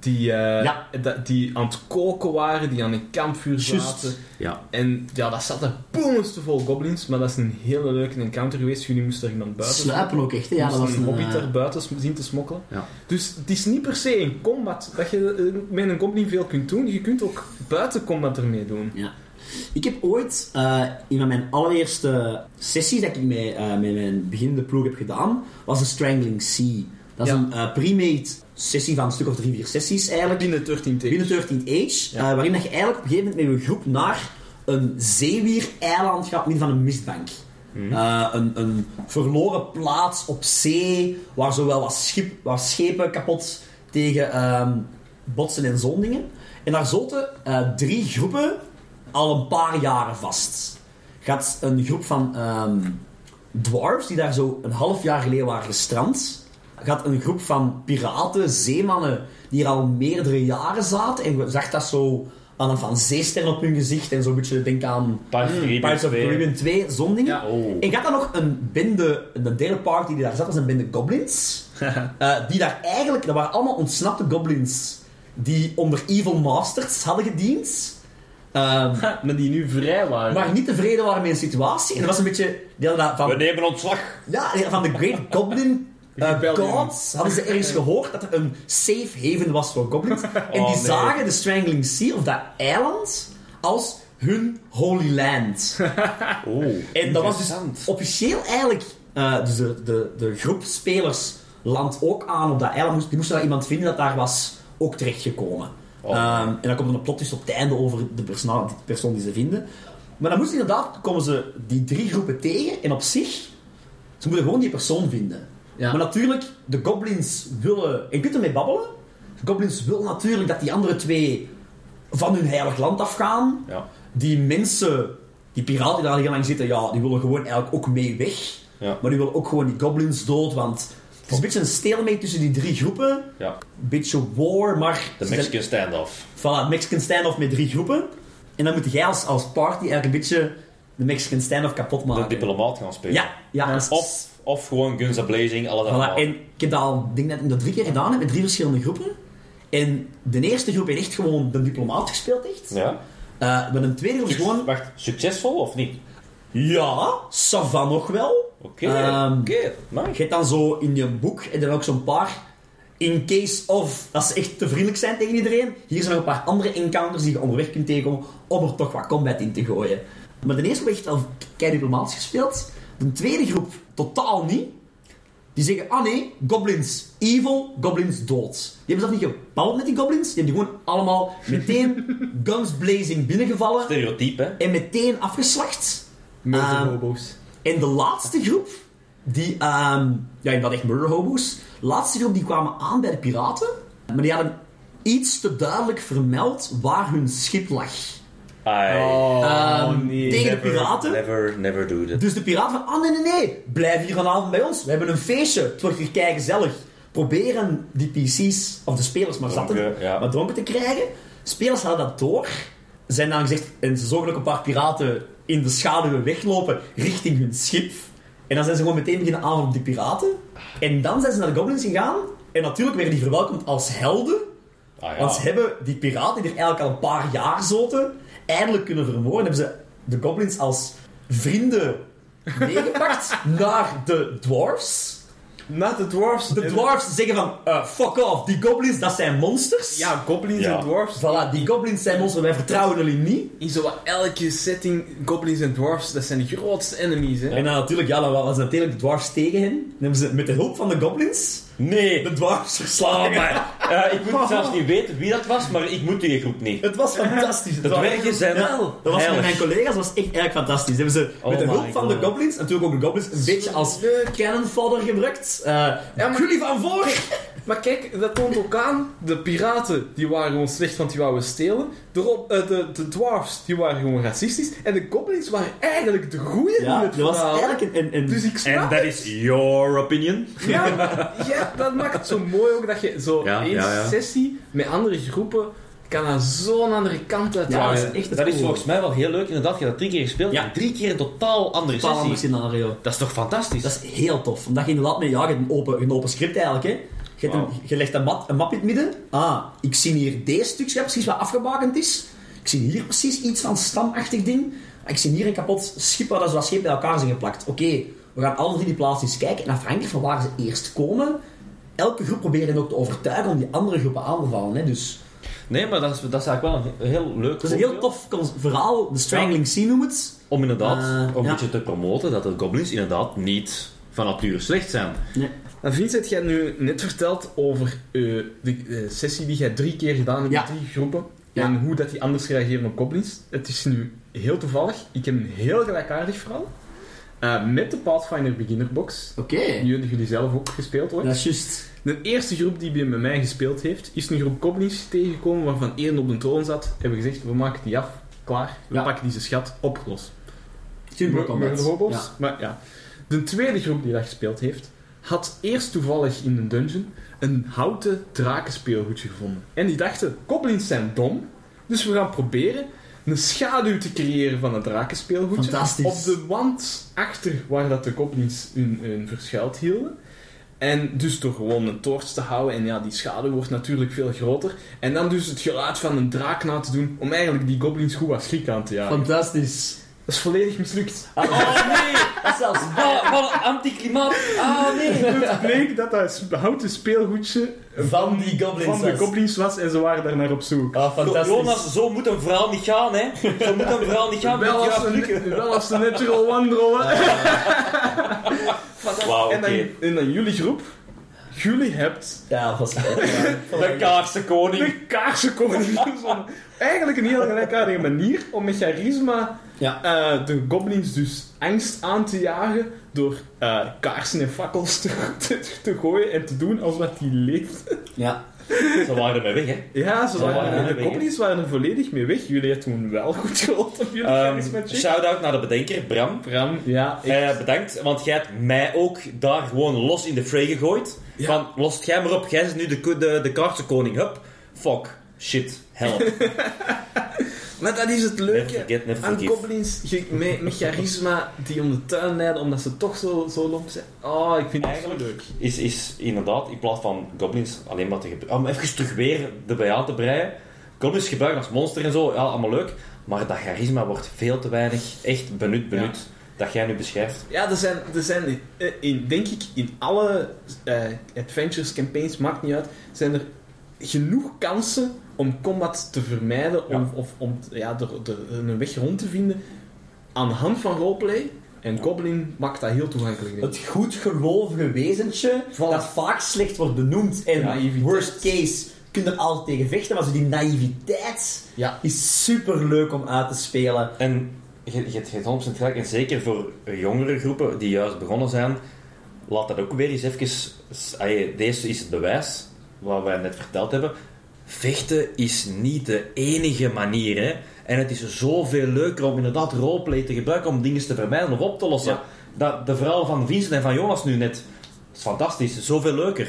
[0.00, 0.86] Die, eh, Ja.
[1.24, 4.12] die aan het koken waren, die aan een kampvuur zaten.
[4.36, 4.60] Ja.
[4.70, 8.84] En ja, dat zat er boemensvol goblins, maar dat is een hele leuke encounter geweest.
[8.84, 10.56] Jullie moesten er iemand buiten Sluipen ook echt, hè.
[10.56, 11.04] Ja, dat was een een...
[11.04, 12.62] hobbit eh, er buiten zien te smokkelen.
[12.68, 12.84] Ja.
[13.06, 16.44] Dus het is niet per se in combat dat je eh, met een goblin veel
[16.44, 16.86] kunt doen.
[16.86, 18.90] Je kunt ook buiten combat ermee doen.
[18.94, 19.12] Ja.
[19.72, 24.62] Ik heb ooit, eh een van mijn allereerste sessies dat ik met, met mijn beginnende
[24.62, 26.80] ploeg heb gedaan, was de Strangling Sea.
[27.14, 27.46] Dat is Ja.
[27.64, 28.28] een pre-made
[28.60, 30.38] sessie van een stuk of drie, vier sessies eigenlijk.
[30.40, 31.18] Binnen 13 tegen.
[31.18, 32.30] Binnen 13 Age, Ja.
[32.30, 34.30] eh, waarin dat je eigenlijk op een gegeven moment met je groep naar
[34.64, 37.28] een zeewier-eiland gaat midden van een mistbank.
[37.90, 44.32] Eh, een, een verloren plaats op zee, waar zowel wat, schip, wat schepen kapot tegen
[44.32, 44.72] ehm,
[45.24, 46.24] botsen en zo'n dingen.
[46.64, 48.52] En daar zaten eh, drie groepen
[49.10, 50.78] al een paar jaren vast.
[51.24, 52.78] Had een groep van ehm,
[53.60, 56.39] dwarves die daar zo een half jaar geleden waren gestrand.
[56.84, 61.24] Had een groep van piraten, zeemannen, die er al meerdere jaren zaten.
[61.24, 64.62] En je zag dat zo aan een van zeesterren op hun gezicht en zo'n beetje
[64.62, 66.24] denk aan Pirates of the Caribbean Pirates of the 2.
[66.26, 67.34] Caribbean 2, zo'n dingen.
[67.34, 67.46] Ja.
[67.46, 67.76] Oh.
[67.80, 70.66] En je had dan nog een bende, de derde party die daar zat, was een
[70.66, 71.64] bende goblins.
[72.18, 74.98] Eh, die daar eigenlijk, dat waren allemaal ontsnapte goblins
[75.34, 77.98] die onder Evil Masters hadden gediend.
[78.52, 80.34] Ehm, Maar die nu vrij waren.
[80.34, 81.94] maar niet tevreden waren met hun situatie.
[81.94, 82.56] En dat was een beetje...
[82.76, 83.98] Die dat van, We nemen ontslag.
[84.30, 85.89] ja, van de Great Goblin
[86.26, 86.70] Rebellion.
[86.70, 90.22] Gods hadden ze ergens gehoord dat er een safe haven was voor goblins.
[90.34, 90.84] En die Oh, nee.
[90.84, 93.28] zagen de Strangling Sea, of dat eiland,
[93.60, 95.78] als hun holy land.
[96.46, 97.52] Oh, En dat was dus
[97.86, 98.84] officieel eigenlijk...
[99.12, 103.06] eh, dus de, de, de groep spelers landt ook aan op dat eiland.
[103.08, 105.70] Die moesten daar iemand vinden dat daar was ook terechtgekomen.
[106.00, 106.16] Oh.
[106.16, 108.72] Ehm, en dan komt er een plot twist op het einde over de persoon, de
[108.84, 109.66] persoon die ze vinden.
[110.16, 113.28] Maar dan moeten ze inderdaad, komen ze die drie groepen tegen en op zich,
[114.18, 115.48] ze moeten gewoon die persoon vinden.
[115.80, 115.90] Ja.
[115.90, 118.82] Maar natuurlijk, de goblins willen, en je kunt ermee babbelen,
[119.40, 121.48] de goblins willen natuurlijk dat die andere twee
[122.10, 123.64] van hun heilig land afgaan.
[123.68, 123.88] Ja.
[124.12, 125.10] Die mensen,
[125.52, 128.58] die piraten die daar heel lang zitten, ja, die willen gewoon eigenlijk ook mee weg.
[128.78, 128.98] Ja.
[129.00, 130.80] Maar die willen ook gewoon die goblins dood, want
[131.20, 133.22] het is een beetje een stalemate tussen die drie groepen.
[133.38, 133.48] Ja.
[133.82, 135.02] Een beetje war, maar...
[135.18, 136.26] De Mexican standoff.
[136.36, 138.04] Voilà, Mexican standoff met drie groepen.
[138.56, 140.52] En dan moet jij als, als party eigenlijk een beetje
[141.00, 142.28] de Mexican standoff kapot De maken.
[142.28, 143.14] diplomaat gaan spelen.
[143.14, 143.74] Ja, ja.
[143.74, 146.16] is- Of, of gewoon Guns A Blazing, alles Voilà, allemaal.
[146.16, 148.40] en ik heb dat al, denk dat ik dat drie keer gedaan heb met drie
[148.40, 149.06] verschillende groepen.
[149.70, 152.74] En de eerste groep heeft echt gewoon de diplomaat gespeeld, echt.
[152.74, 152.98] Ja.
[153.38, 154.64] Eh, met een tweede groep Suc- gewoon...
[154.64, 155.94] Wacht, succesvol of niet?
[156.50, 158.52] Ja, Savan nog wel.
[158.62, 159.72] Oké, Ehm, oké.
[159.88, 160.08] nice.
[160.12, 162.48] Je hebt dan zo in je boek, en dan ook zo'n paar...
[162.96, 165.74] In case of, dat ze echt te vriendelijk zijn tegen iedereen.
[165.86, 168.92] Hier zijn nog een paar andere encounters die je onderweg kunt tegenkomen om er toch
[168.92, 169.98] wat combat in te gooien.
[170.46, 171.26] Maar de eerste groep heeft al
[171.56, 172.70] kei diplomatisch gespeeld.
[172.98, 174.68] De tweede groep totaal niet.
[175.52, 178.76] Die zeggen, ah nee, goblins evil, goblins dood.
[178.86, 180.34] Die hebben zelf niet gebouwd met die goblins.
[180.34, 182.04] Die hebben die gewoon allemaal meteen
[182.44, 183.84] guns blazing binnengevallen.
[183.84, 184.48] Stereotype, hè?
[184.48, 186.08] En meteen afgeslacht.
[186.42, 187.36] Murder Ehm, hobo's.
[187.62, 188.68] En de laatste groep,
[189.22, 191.58] die, ehm ja, inderdaad echt murder hobo's.
[191.80, 193.68] De laatste groep die kwamen aan bij de piraten,
[194.06, 194.58] maar die hadden
[195.02, 197.92] iets te duidelijk vermeld waar hun schip lag.
[198.64, 200.30] Oh, nee.
[200.30, 201.12] tegen de piraten.
[201.12, 202.20] Never, never do that.
[202.20, 204.84] Dus de piraten van, ah nee, nee, nee, blijf hier vanavond bij ons.
[204.84, 206.72] We hebben een feestje, het wordt hier kei gezellig.
[207.12, 210.18] Proberen die PC's, of de spelers maar zat te, Dronken, ja.
[210.18, 211.02] maar dronken te krijgen.
[211.42, 212.48] Spelers hadden dat door.
[213.06, 217.38] Zijn dan gezegd, en ze zorgen ook een paar piraten in de schaduwen weglopen richting
[217.38, 217.92] hun schip.
[218.46, 220.28] En dan zijn ze gewoon meteen beginnen aanvallen op die piraten.
[220.80, 222.16] En dan zijn ze naar de goblins gegaan.
[222.52, 224.40] En natuurlijk werden die verwelkomd als helden.
[225.00, 225.18] Ah, ja.
[225.18, 228.12] Want ze hebben die piraten die er eigenlijk al een paar jaar zoten,
[228.50, 229.52] eindelijk kunnen vermoorden.
[229.52, 229.70] Hebben ze
[230.04, 230.92] de goblins als
[231.28, 231.94] vrienden
[232.58, 235.18] meegepakt naar de dwarfs.
[235.66, 236.48] Not the dwarfs.
[236.48, 239.98] De dwarfs zeggen van, eh, fuck off, die goblins, dat zijn monsters.
[239.98, 240.74] Ja, goblins Ja.
[240.74, 241.18] en dwarfs.
[241.18, 243.50] Voilà, die goblins zijn monsters, wij vertrouwen jullie niet.
[243.58, 247.48] In zowat elke setting, goblins en dwarfs, dat zijn de grootste enemies, hè.
[247.48, 249.72] En dan natuurlijk, ja, dan was natuurlijk de dwarfs tegen hen.
[249.72, 252.22] Dan hebben ze met de hulp van de goblins Nee.
[252.22, 253.30] de dwarfs verslagen.
[253.30, 256.40] Oh, maar, eh, ik moet zelfs niet weten wie dat was, maar ik moet die
[256.40, 256.84] groep niet.
[256.84, 257.74] Het was fantastisch.
[257.74, 260.96] Het De dwergen zijn Ja, wel Dat was met mijn collega's was echt eigenlijk fantastisch.
[260.96, 263.70] Hebben ze Oh met de hulp van de goblins, natuurlijk ook de goblins, een beetje
[263.70, 263.98] als
[264.36, 265.60] cannon fodder gebruikt.
[265.64, 265.72] Eh
[266.16, 267.06] maar- jullie van voor!
[267.64, 269.14] Maar kijk, dat toont ook aan.
[269.18, 271.88] De piraten, die waren gewoon slecht, want die wouden stelen.
[272.12, 274.70] De, rob- eh, de, de dwarfs, die waren gewoon racistisch.
[274.84, 278.26] En de goblins waren eigenlijk de goeie in Ja, het dat was eigenlijk een...
[278.26, 280.46] Dus ik En dat is your opinion.
[280.66, 280.86] Ja,
[281.48, 284.08] ja, dat maakt het zo mooi ook dat je zo Ja, één ja, ja.
[284.08, 285.66] sessie met andere groepen
[286.08, 287.68] kan aan zo'n andere kant uit.
[287.72, 288.58] Ja, dat is dat is coole.
[288.58, 289.46] volgens mij wel heel leuk.
[289.48, 290.52] Inderdaad, je hebt dat drie keer gespeeld.
[290.52, 290.70] Ja.
[290.74, 292.50] Drie keer een totaal andere totaal ander sessie.
[292.50, 292.96] scenario.
[293.02, 293.82] Dat is toch fantastisch?
[293.82, 294.66] Dat is heel tof.
[294.66, 296.90] Omdat je inderdaad met, ja, je hebt een open, een open script eigenlijk, hè.
[297.36, 299.12] Je, hebt een- je legt een, mat, een map in het midden.
[299.30, 302.24] Ah, ik zie hier deze stukje precies wat afgebakend is.
[302.62, 304.72] Ik zie hier precies iets van stamachtig ding.
[305.06, 307.64] Ik zie hier een kapot schip waar dat wat schepen bij elkaar zijn geplakt.
[307.66, 308.02] Oké,
[308.32, 309.64] we gaan alle drie die plaatsjes kijken.
[309.64, 311.40] En afhankelijk van waar ze eerst komen,
[312.00, 314.76] elke groep probeert hen ook te overtuigen om die andere groepen aan te vallen.
[314.76, 314.84] Hè.
[314.84, 315.18] Dus
[315.66, 317.98] Nee, maar dat is, dat is eigenlijk wel een heel leuk het is een heel
[317.98, 318.26] tof
[318.58, 319.12] verhaal.
[319.12, 320.32] De Strangling Sea noemt het.
[320.48, 321.50] Om inderdaad Eh, ja.
[321.50, 325.12] beetje te promoten dat de goblins inderdaad niet van nature slecht zijn.
[325.82, 328.22] En Vincent, jij hebt nu net verteld over eh,
[328.62, 330.60] de eh, sessie die jij drie keer gedaan hebt Ja.
[330.60, 331.24] met drie groepen.
[331.52, 331.62] Ja.
[331.64, 333.40] En hoe dat die anders reageren op goblins.
[333.50, 334.96] Het is nu heel toevallig.
[335.12, 336.70] Ik heb een heel gelijkaardig verhaal.
[337.38, 339.32] Eh, met de Pathfinder Beginner Box.
[339.36, 339.56] Oké.
[339.56, 341.24] Die hebben jullie zelf ook gespeeld hoor.
[341.24, 341.89] Dat is juist.
[342.02, 346.18] De eerste groep die bij mij gespeeld heeft, is een groep goblins tegengekomen waarvan één
[346.18, 346.94] op de troon zat.
[347.00, 348.08] Hebben gezegd, we maken die af.
[348.44, 348.76] Klaar.
[348.88, 349.02] We Ja.
[349.02, 349.74] pakken deze schat.
[349.80, 350.32] Opgelost.
[351.14, 351.80] Super combat.
[351.80, 352.12] Hobos.
[352.12, 352.22] Ja.
[352.38, 352.78] Maar ja.
[353.26, 357.06] De tweede groep die dat gespeeld heeft, had eerst toevallig in een dungeon
[357.38, 359.62] een houten drakenspeelgoedje gevonden.
[359.74, 361.48] En die dachten, goblins zijn dom,
[361.86, 362.84] dus we gaan proberen
[363.24, 365.70] een schaduw te creëren van het drakenspeelgoedje.
[365.70, 366.04] Fantastisch.
[366.06, 370.16] Op de wand achter waar dat de goblins hun, hun verschuild hielden.
[370.80, 372.74] En dus door gewoon een toorts te houden.
[372.74, 374.74] En ja, die schade wordt natuurlijk veel groter.
[375.00, 377.16] En dan dus het geluid van een draak na te doen.
[377.18, 379.16] Om eigenlijk die goblins goed wat schrik aan te jagen.
[379.16, 379.99] Fantastisch.
[380.24, 381.28] Dat is volledig mislukt.
[381.34, 382.12] Ah, Oh nee!
[382.42, 384.34] dat is zelfs Wat wat een anticlimaat!
[384.60, 385.08] Ah nee!
[385.44, 389.78] Het bleek dat dat houten speelgoedje Van die goblins van de goblins was.
[389.78, 390.96] En ze waren daar naar op zoek.
[390.96, 391.54] Ah, fantastisch.
[391.56, 393.24] Jonas, zo moet een verhaal niet gaan, hè?
[393.64, 394.58] Zo moet een verhaal niet gaan.
[394.58, 395.48] Wel als, trucken.
[395.56, 397.06] wel als de natural one rollen.
[399.26, 399.86] Wauw, En dan, oké.
[400.00, 400.80] en dan jullie groep.
[401.54, 404.84] Jullie hebt Ja, was De kaarse koning.
[404.84, 405.84] de kaarsenkoning.
[406.22, 406.44] Zo'n-
[406.78, 410.00] Eigenlijk een heel gelijkaardige manier om met charisma Ja.
[410.02, 415.60] eh, de goblins dus angst aan te jagen door eh, kaarsen en fakkels te, te,
[415.82, 417.96] te gooien en te doen alsof die leeft.
[418.14, 418.44] Ja.
[419.06, 419.82] Ze waren ermee weg, hè.
[419.92, 421.08] Ja, ze Ja, waren, de ja.
[421.08, 422.46] goblins waren er volledig mee weg.
[422.48, 424.96] Jullie hebben toen wel goed geholpen op jullie charisma check.
[424.98, 426.40] Shout-out naar de bedenker, Bram.
[426.40, 427.20] Bram, ja.
[427.24, 431.18] Eh, bedankt, want jij hebt mij ook daar gewoon los in de fray gegooid.
[431.36, 431.46] Ja.
[431.46, 434.16] Van, lost jij maar op, jij bent nu de, de, de kaartenkoning.
[434.16, 434.40] Hup,
[434.72, 436.22] fuck, shit, help.
[437.80, 439.52] Maar dat is het never leuke forget, never aan forgive.
[439.52, 443.68] goblins je- met, met charisma die om de tuin leiden, omdat ze toch zo, zo
[443.68, 444.04] lomp zijn.
[444.20, 445.42] Oh, ik vind het zo Eigenlijk leuk.
[445.58, 448.56] is, is inderdaad, in plaats van goblins alleen maar te gebruiken...
[448.56, 450.52] Om even terug weer erbij aan te breien.
[450.98, 452.94] Goblins gebruiken als monster en zo, ja, allemaal leuk.
[453.24, 456.18] Maar dat charisma wordt veel te weinig echt benut, benut.
[456.56, 457.44] Dat jij nu beschrijft.
[457.48, 460.48] Ja, er zijn, er zijn eh, in, denk ik, in alle
[460.84, 461.00] eh,
[461.36, 463.40] adventures, campaigns, maakt niet uit, zijn er
[463.98, 467.10] genoeg kansen om combat te vermijden Ja.
[467.14, 469.62] of om ja, er, er een weg rond te vinden
[470.32, 471.50] aan de hand van roleplay.
[471.80, 473.54] En Goblin maakt dat heel toegankelijk.
[473.60, 473.66] denk.
[473.74, 475.76] Het goed gelovige wezentje, Voilà.
[475.76, 477.44] dat vaak slecht wordt benoemd.
[477.44, 478.02] En Naïviteit.
[478.02, 481.98] worst case, kun je er altijd tegen vechten, maar zo die naïviteit Ja.
[482.02, 484.18] is super leuk om uit te spelen.
[484.18, 484.50] En
[484.84, 485.96] je, je hebt 100% gelijk.
[485.96, 488.76] En zeker voor jongere groepen die juist begonnen zijn,
[489.48, 491.56] laat dat ook weer eens even...
[491.56, 492.66] Deze is het bewijs,
[492.98, 494.12] wat wij net verteld hebben.
[494.72, 497.54] Vechten is niet de enige manier, hè.
[497.84, 501.58] En het is zoveel leuker om inderdaad roleplay te gebruiken om dingen te vermijden of
[501.58, 502.12] op te lossen.
[502.12, 502.22] Ja.
[502.54, 504.64] Dat, de verhaal van Vincent en van Jonas nu net,
[505.14, 505.84] is fantastisch.
[505.84, 506.48] Zoveel leuker.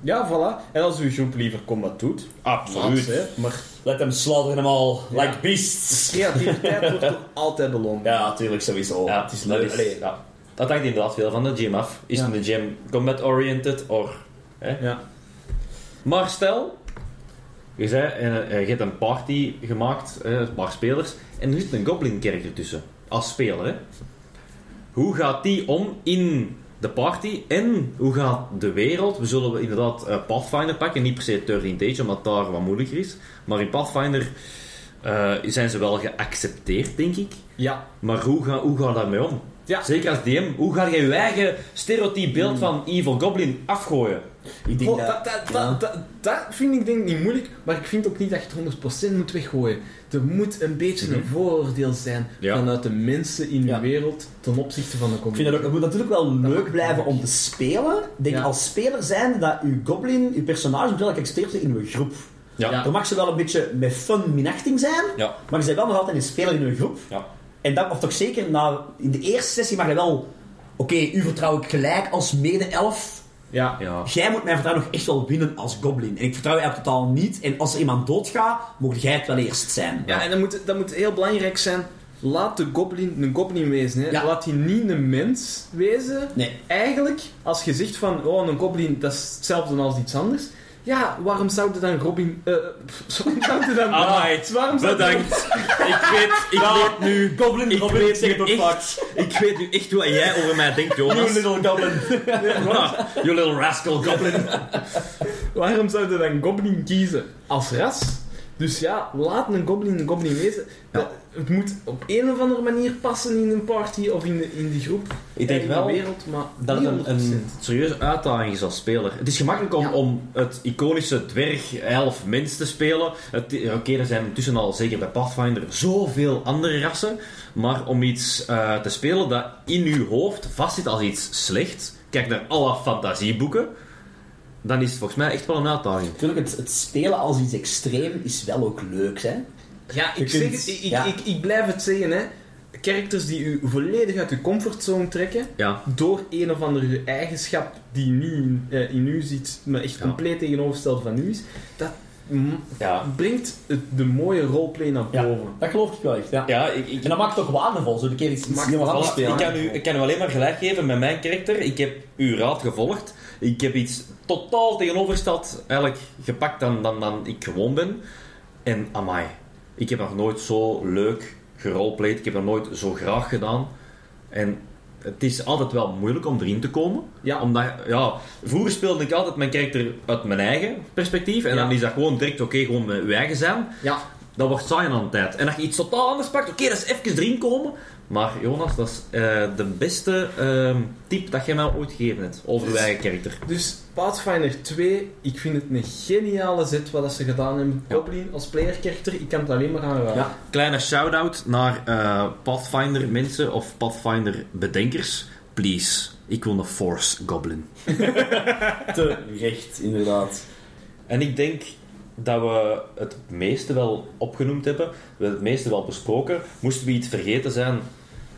[0.00, 0.72] Ja, voilà.
[0.72, 3.06] En als uw groep liever combat doet, Absoluut.
[3.08, 3.22] laat, hè.
[3.34, 5.22] Maar Let them slaughter them all, Ja.
[5.22, 6.10] like beasts.
[6.10, 8.04] creativiteit wordt toch altijd beloond.
[8.04, 9.04] Ja, natuurlijk, sowieso.
[9.06, 9.66] Ja, het is dat, leuk.
[9.66, 12.00] is, Allee, ja, dat hangt inderdaad veel van de gym af.
[12.06, 12.30] Is Ja.
[12.32, 14.16] een gym combat-oriented of...
[14.58, 14.78] Hè?
[14.86, 15.00] Ja.
[16.02, 16.78] Maar stel,
[17.74, 21.60] je, zei, eh, eh, je hebt een party gemaakt, eh, een paar spelers, en er
[21.60, 23.66] zit een goblin-kerk ertussen, als speler.
[23.66, 23.74] Hè?
[24.92, 29.18] Hoe gaat die om in de party en hoe gaat de wereld?
[29.18, 32.98] We zullen inderdaad eh, Pathfinder pakken, niet per se 13 Age, omdat daar wat moeilijker
[32.98, 33.16] is.
[33.44, 34.28] Maar in Pathfinder
[35.00, 37.32] eh, zijn ze wel geaccepteerd, denk ik.
[37.54, 37.86] Ja.
[37.98, 39.40] Maar hoe ga, hoe ga daarmee om?
[39.64, 39.82] Ja.
[39.82, 44.20] Zeker als DM, hoe ga je je eigen stereotype beeld van Evil Goblin afgooien?
[44.66, 45.06] Ik denk dat...
[45.06, 45.68] dat, dat, ja.
[45.68, 48.40] dat, dat, dat vind ik denk ik niet moeilijk, maar ik vind ook niet dat
[48.40, 49.78] je het 100% moet weggooien.
[50.10, 52.56] Er moet een beetje een vooroordeel zijn Ja.
[52.56, 55.56] vanuit de mensen in de wereld ten opzichte van de Ik vind community.
[55.56, 57.96] dat ook, moet natuurlijk wel leuk blijven om te spelen.
[57.96, 61.14] Ik denk als speler zijn dat uw goblin, uw personage, moet wel
[61.60, 62.12] in uw groep.
[62.56, 62.84] Ja.
[62.84, 65.04] Er mag ze wel een beetje met fun minachting zijn,
[65.50, 66.98] maar je bent wel nog altijd een speler in uw groep.
[67.10, 67.26] Ja.
[67.60, 70.28] En dat, of toch zeker, na, in de eerste sessie mag je wel...
[70.76, 73.22] Oké, u vertrouw ik gelijk als mede-elf.
[73.54, 73.76] Ja.
[73.80, 74.02] Ja.
[74.04, 76.18] Jij moet mijn vertrouwen nog echt wel winnen als goblin.
[76.18, 77.40] En ik vertrouw je eigenlijk totaal niet.
[77.40, 80.02] En als er iemand doodgaat, mocht jij het wel eerst zijn.
[80.06, 81.86] Ja, en dat moet, dat moet heel belangrijk zijn.
[82.18, 84.02] Laat de goblin een goblin wezen.
[84.02, 84.10] Hè.
[84.10, 84.24] Ja.
[84.24, 86.28] Laat hij niet een mens wezen.
[86.34, 86.60] Nee.
[86.66, 90.42] Eigenlijk, als je zegt van, oh, een goblin, dat is hetzelfde als iets anders.
[90.86, 92.40] Ja, waarom zou je dan Robin...
[92.44, 92.54] eh
[92.86, 93.92] pff, waarom zou je dan...
[93.92, 95.46] Amai, waarom zou je- Bedankt.
[95.86, 97.34] ik weet, ik weet nu...
[97.38, 101.08] Goblin, Ik weet nu echt, ik weet nu echt wat jij over mij denkt, You
[101.14, 101.32] Jonas.
[101.32, 102.00] little goblin.
[103.24, 104.46] you little rascal goblin.
[105.54, 108.00] Waarom zou je dan goblin kiezen als ras?
[108.56, 110.64] Dus ja, laat een goblin een goblin wezen.
[111.30, 114.70] Het moet op een of andere manier passen in een party of in de, in
[114.70, 115.14] die groep.
[115.32, 118.76] Ik denk in wel de wereld, maar dat het een, een serieuze uitdaging is als
[118.76, 119.12] speler.
[119.18, 119.92] Het is gemakkelijk om, Ja.
[119.92, 123.12] om het iconische dwerg, elf, mens te spelen.
[123.74, 127.18] Oké, er zijn intussen al, zeker bij Pathfinder, zoveel andere rassen.
[127.52, 132.28] Maar om iets eh, te spelen dat in uw hoofd vastzit als iets slechts, kijk
[132.28, 133.68] naar alle fantasieboeken,
[134.66, 136.12] dan is het volgens mij echt wel een uitdaging.
[136.12, 139.34] Natuurlijk, het, het spelen als iets extreem is wel ook leuk, hè.
[139.92, 141.04] Ja, ik, zeg het, ik, ik, ja.
[141.04, 142.22] ik, ik blijf het zeggen, hè.
[142.80, 148.10] Characters die u volledig uit uw comfortzone trekken, Ja, door een of andere eigenschap die
[148.10, 150.00] niet in, eh, in u zit, maar echt Ja.
[150.00, 151.40] compleet tegenovergesteld van u is,
[151.76, 151.90] dat
[152.78, 153.04] ja.
[153.16, 155.22] brengt het, de mooie roleplay naar Ja.
[155.22, 155.46] boven.
[155.58, 156.44] Dat geloof ik wel echt, ja.
[156.46, 159.08] Ja, ik, ik, En dat maakt het ook waardevol, zo een keer iets, helemaal anders
[159.10, 159.30] spelen.
[159.30, 161.58] ik, kan u, ik kan u alleen maar gelijk geven met mijn karakter.
[161.60, 163.14] Ik heb uw raad gevolgd.
[163.40, 168.00] Ik heb iets totaal tegenovergesteld eigenlijk gepakt dan, dan, dan ik gewoon ben.
[168.62, 169.26] En amai,
[169.74, 172.18] ik heb nog nooit zo leuk geroleplayed.
[172.18, 173.68] Ik heb dat nooit zo graag gedaan.
[174.28, 174.58] En
[175.04, 177.02] het is altijd wel moeilijk om erin te komen.
[177.20, 177.40] Ja.
[177.40, 178.12] Omdat, ja,
[178.44, 181.44] vroeger speelde ik altijd mijn karakter uit mijn eigen perspectief.
[181.44, 181.62] En Ja.
[181.62, 183.68] dan is dat gewoon direct, oké, gewoon uw eigen zijn.
[183.82, 183.98] Ja.
[184.36, 185.36] dat wordt saai aan de tijd.
[185.36, 187.72] En als je iets totaal anders pakt, oké, dat is even erin komen.
[188.06, 189.20] Maar Jonas, dat is eh,
[189.56, 190.76] de beste ehm,
[191.06, 193.38] tip dat jij mij ooit gegeven hebt over je eigen karakter.
[193.46, 197.84] Dus Pathfinder 2, ik vind het een geniale zet wat dat ze gedaan hebben.
[197.90, 200.14] Goblin als player character, ik kan het alleen maar aanraden.
[200.14, 200.38] Ja.
[200.50, 205.26] Kleine shout-out naar eh, Pathfinder mensen of Pathfinder bedenkers.
[205.54, 207.64] Please, ik wil een Force Goblin.
[208.94, 210.44] Terecht, inderdaad.
[211.06, 211.62] En ik denk
[212.14, 214.86] dat we het meeste wel opgenoemd hebben.
[214.88, 214.94] We
[215.24, 216.40] hebben het meeste wel besproken.
[216.60, 217.78] Moesten we iets vergeten zijn,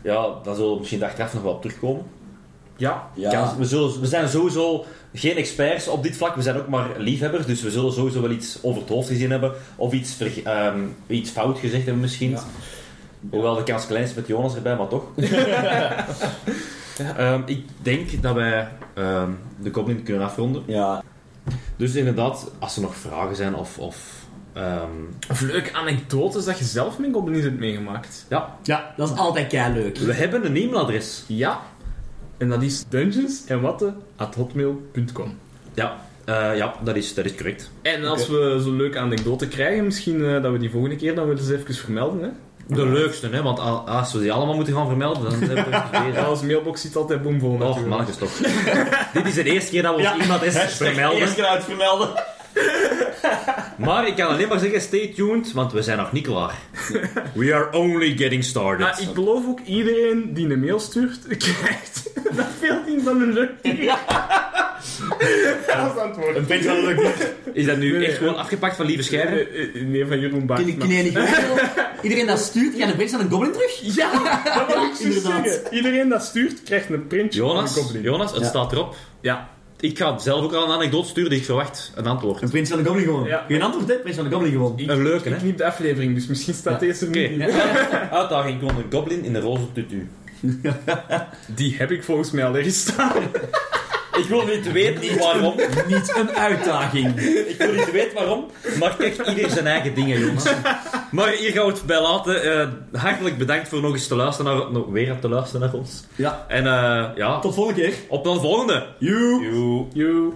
[0.01, 2.03] ja, dan zullen we misschien achteraf nog wel op terugkomen.
[2.77, 3.29] Ja, Ja.
[3.31, 6.35] Kan- we, zullen, we zijn sowieso geen experts op dit vlak.
[6.35, 7.45] We zijn ook maar liefhebbers.
[7.45, 9.53] Dus we zullen sowieso wel iets over het hoofd gezien hebben.
[9.75, 12.29] Of iets, ehm, iets fout gezegd hebben misschien.
[12.29, 12.43] Ja.
[13.29, 15.03] Hoewel de kans klein is met Jonas erbij, maar toch.
[17.17, 20.63] Ehm, ik denk dat wij ehm, de Goblin kunnen afronden.
[20.65, 21.03] Ja.
[21.75, 23.79] Dus inderdaad, als er nog vragen zijn of...
[23.79, 24.89] of ehm,
[25.29, 28.25] of leuke anekdotes dat je zelf met goblins hebt meegemaakt.
[28.29, 29.97] ja, ja, dat is altijd kei leuk.
[29.97, 31.23] we hebben een e-mailadres.
[31.27, 31.61] Ja.
[32.37, 35.37] En dat is dungeonsenwatten.hotmail.com
[35.73, 37.71] Ja, eh, ja dat, is, dat is correct.
[37.81, 41.27] En als we zo'n leuke anekdote krijgen, misschien eh, dat we die volgende keer dan
[41.27, 42.21] willen ze even vermelden.
[42.21, 42.29] Hè?
[42.67, 43.41] De leukste, hè?
[43.43, 46.11] Want al- als we die allemaal moeten gaan vermelden, dan hebben we.
[46.19, 47.87] Ja, onze mailbox zit altijd boomvol Och, natuurlijk.
[47.87, 48.31] mannetjes toch.
[49.13, 51.19] Dit is de eerste keer dat we ons iemand is vermelden.
[51.19, 52.09] Eerst keer uitvermelden.
[53.87, 56.55] Maar ik kan alleen maar zeggen, stay tuned, want we zijn nog niet klaar.
[57.33, 58.79] We are only getting started.
[58.79, 62.03] Maar ik beloof ook iedereen die een mail stuurt, krijgt
[62.35, 63.79] dat veel in van een leuk ding.
[65.07, 66.35] Dat is het antwoord.
[66.35, 67.11] Een beetje.
[67.53, 69.53] Is dat nu Nee, nee, echt gewoon afgepakt van Lieve Scherren?
[69.53, 71.57] Eh, Nee, van Jeroen je niet gewoon
[72.01, 73.95] Iedereen dat stuurt, krijgt een beetje aan een goblin terug?
[73.95, 74.11] Ja,
[74.43, 75.45] dat wil ik zo Inderdaad.
[75.45, 75.73] zeggen.
[75.73, 78.01] Iedereen dat stuurt, krijgt een printje van Jonas, een goblin.
[78.01, 78.47] Jonas, het Ja.
[78.47, 78.95] staat erop.
[79.21, 79.49] Ja.
[79.79, 82.41] Ik ga zelf ook al een anekdote sturen, dus ik verwacht een antwoord.
[82.41, 83.27] Een prins van de goblin gewoon.
[83.27, 83.45] Ja.
[83.47, 83.95] Geen antwoord, hè?
[83.95, 84.73] Prins van de goblin gewoon.
[84.75, 87.19] Ik, Een leuke, ik de aflevering, dus misschien staat deze er Oké.
[87.19, 87.41] niet in.
[88.19, 90.07] Uitdaging kon een goblin in de roze tutu.
[91.55, 93.13] Die heb ik volgens mij al ergens staan.
[94.17, 95.55] Ik wil niet weten waarom.
[95.87, 97.19] Niet een uitdaging.
[97.47, 98.45] Ik wil niet weten waarom.
[98.79, 100.53] Maar kijk, ieder zijn eigen dingen, Jonas.
[101.11, 102.43] Maar hier gaan we het bij laten.
[102.61, 102.67] Eh,
[103.01, 106.03] hartelijk bedankt voor nog eens te luisteren naar, nog weer te luisteren naar ons.
[106.15, 106.45] Ja.
[106.47, 107.93] En eh, ja, Tot volgende keer.
[108.07, 108.85] op de volgende.
[108.99, 109.41] Joe.
[109.51, 109.85] Joe.
[109.93, 110.33] You.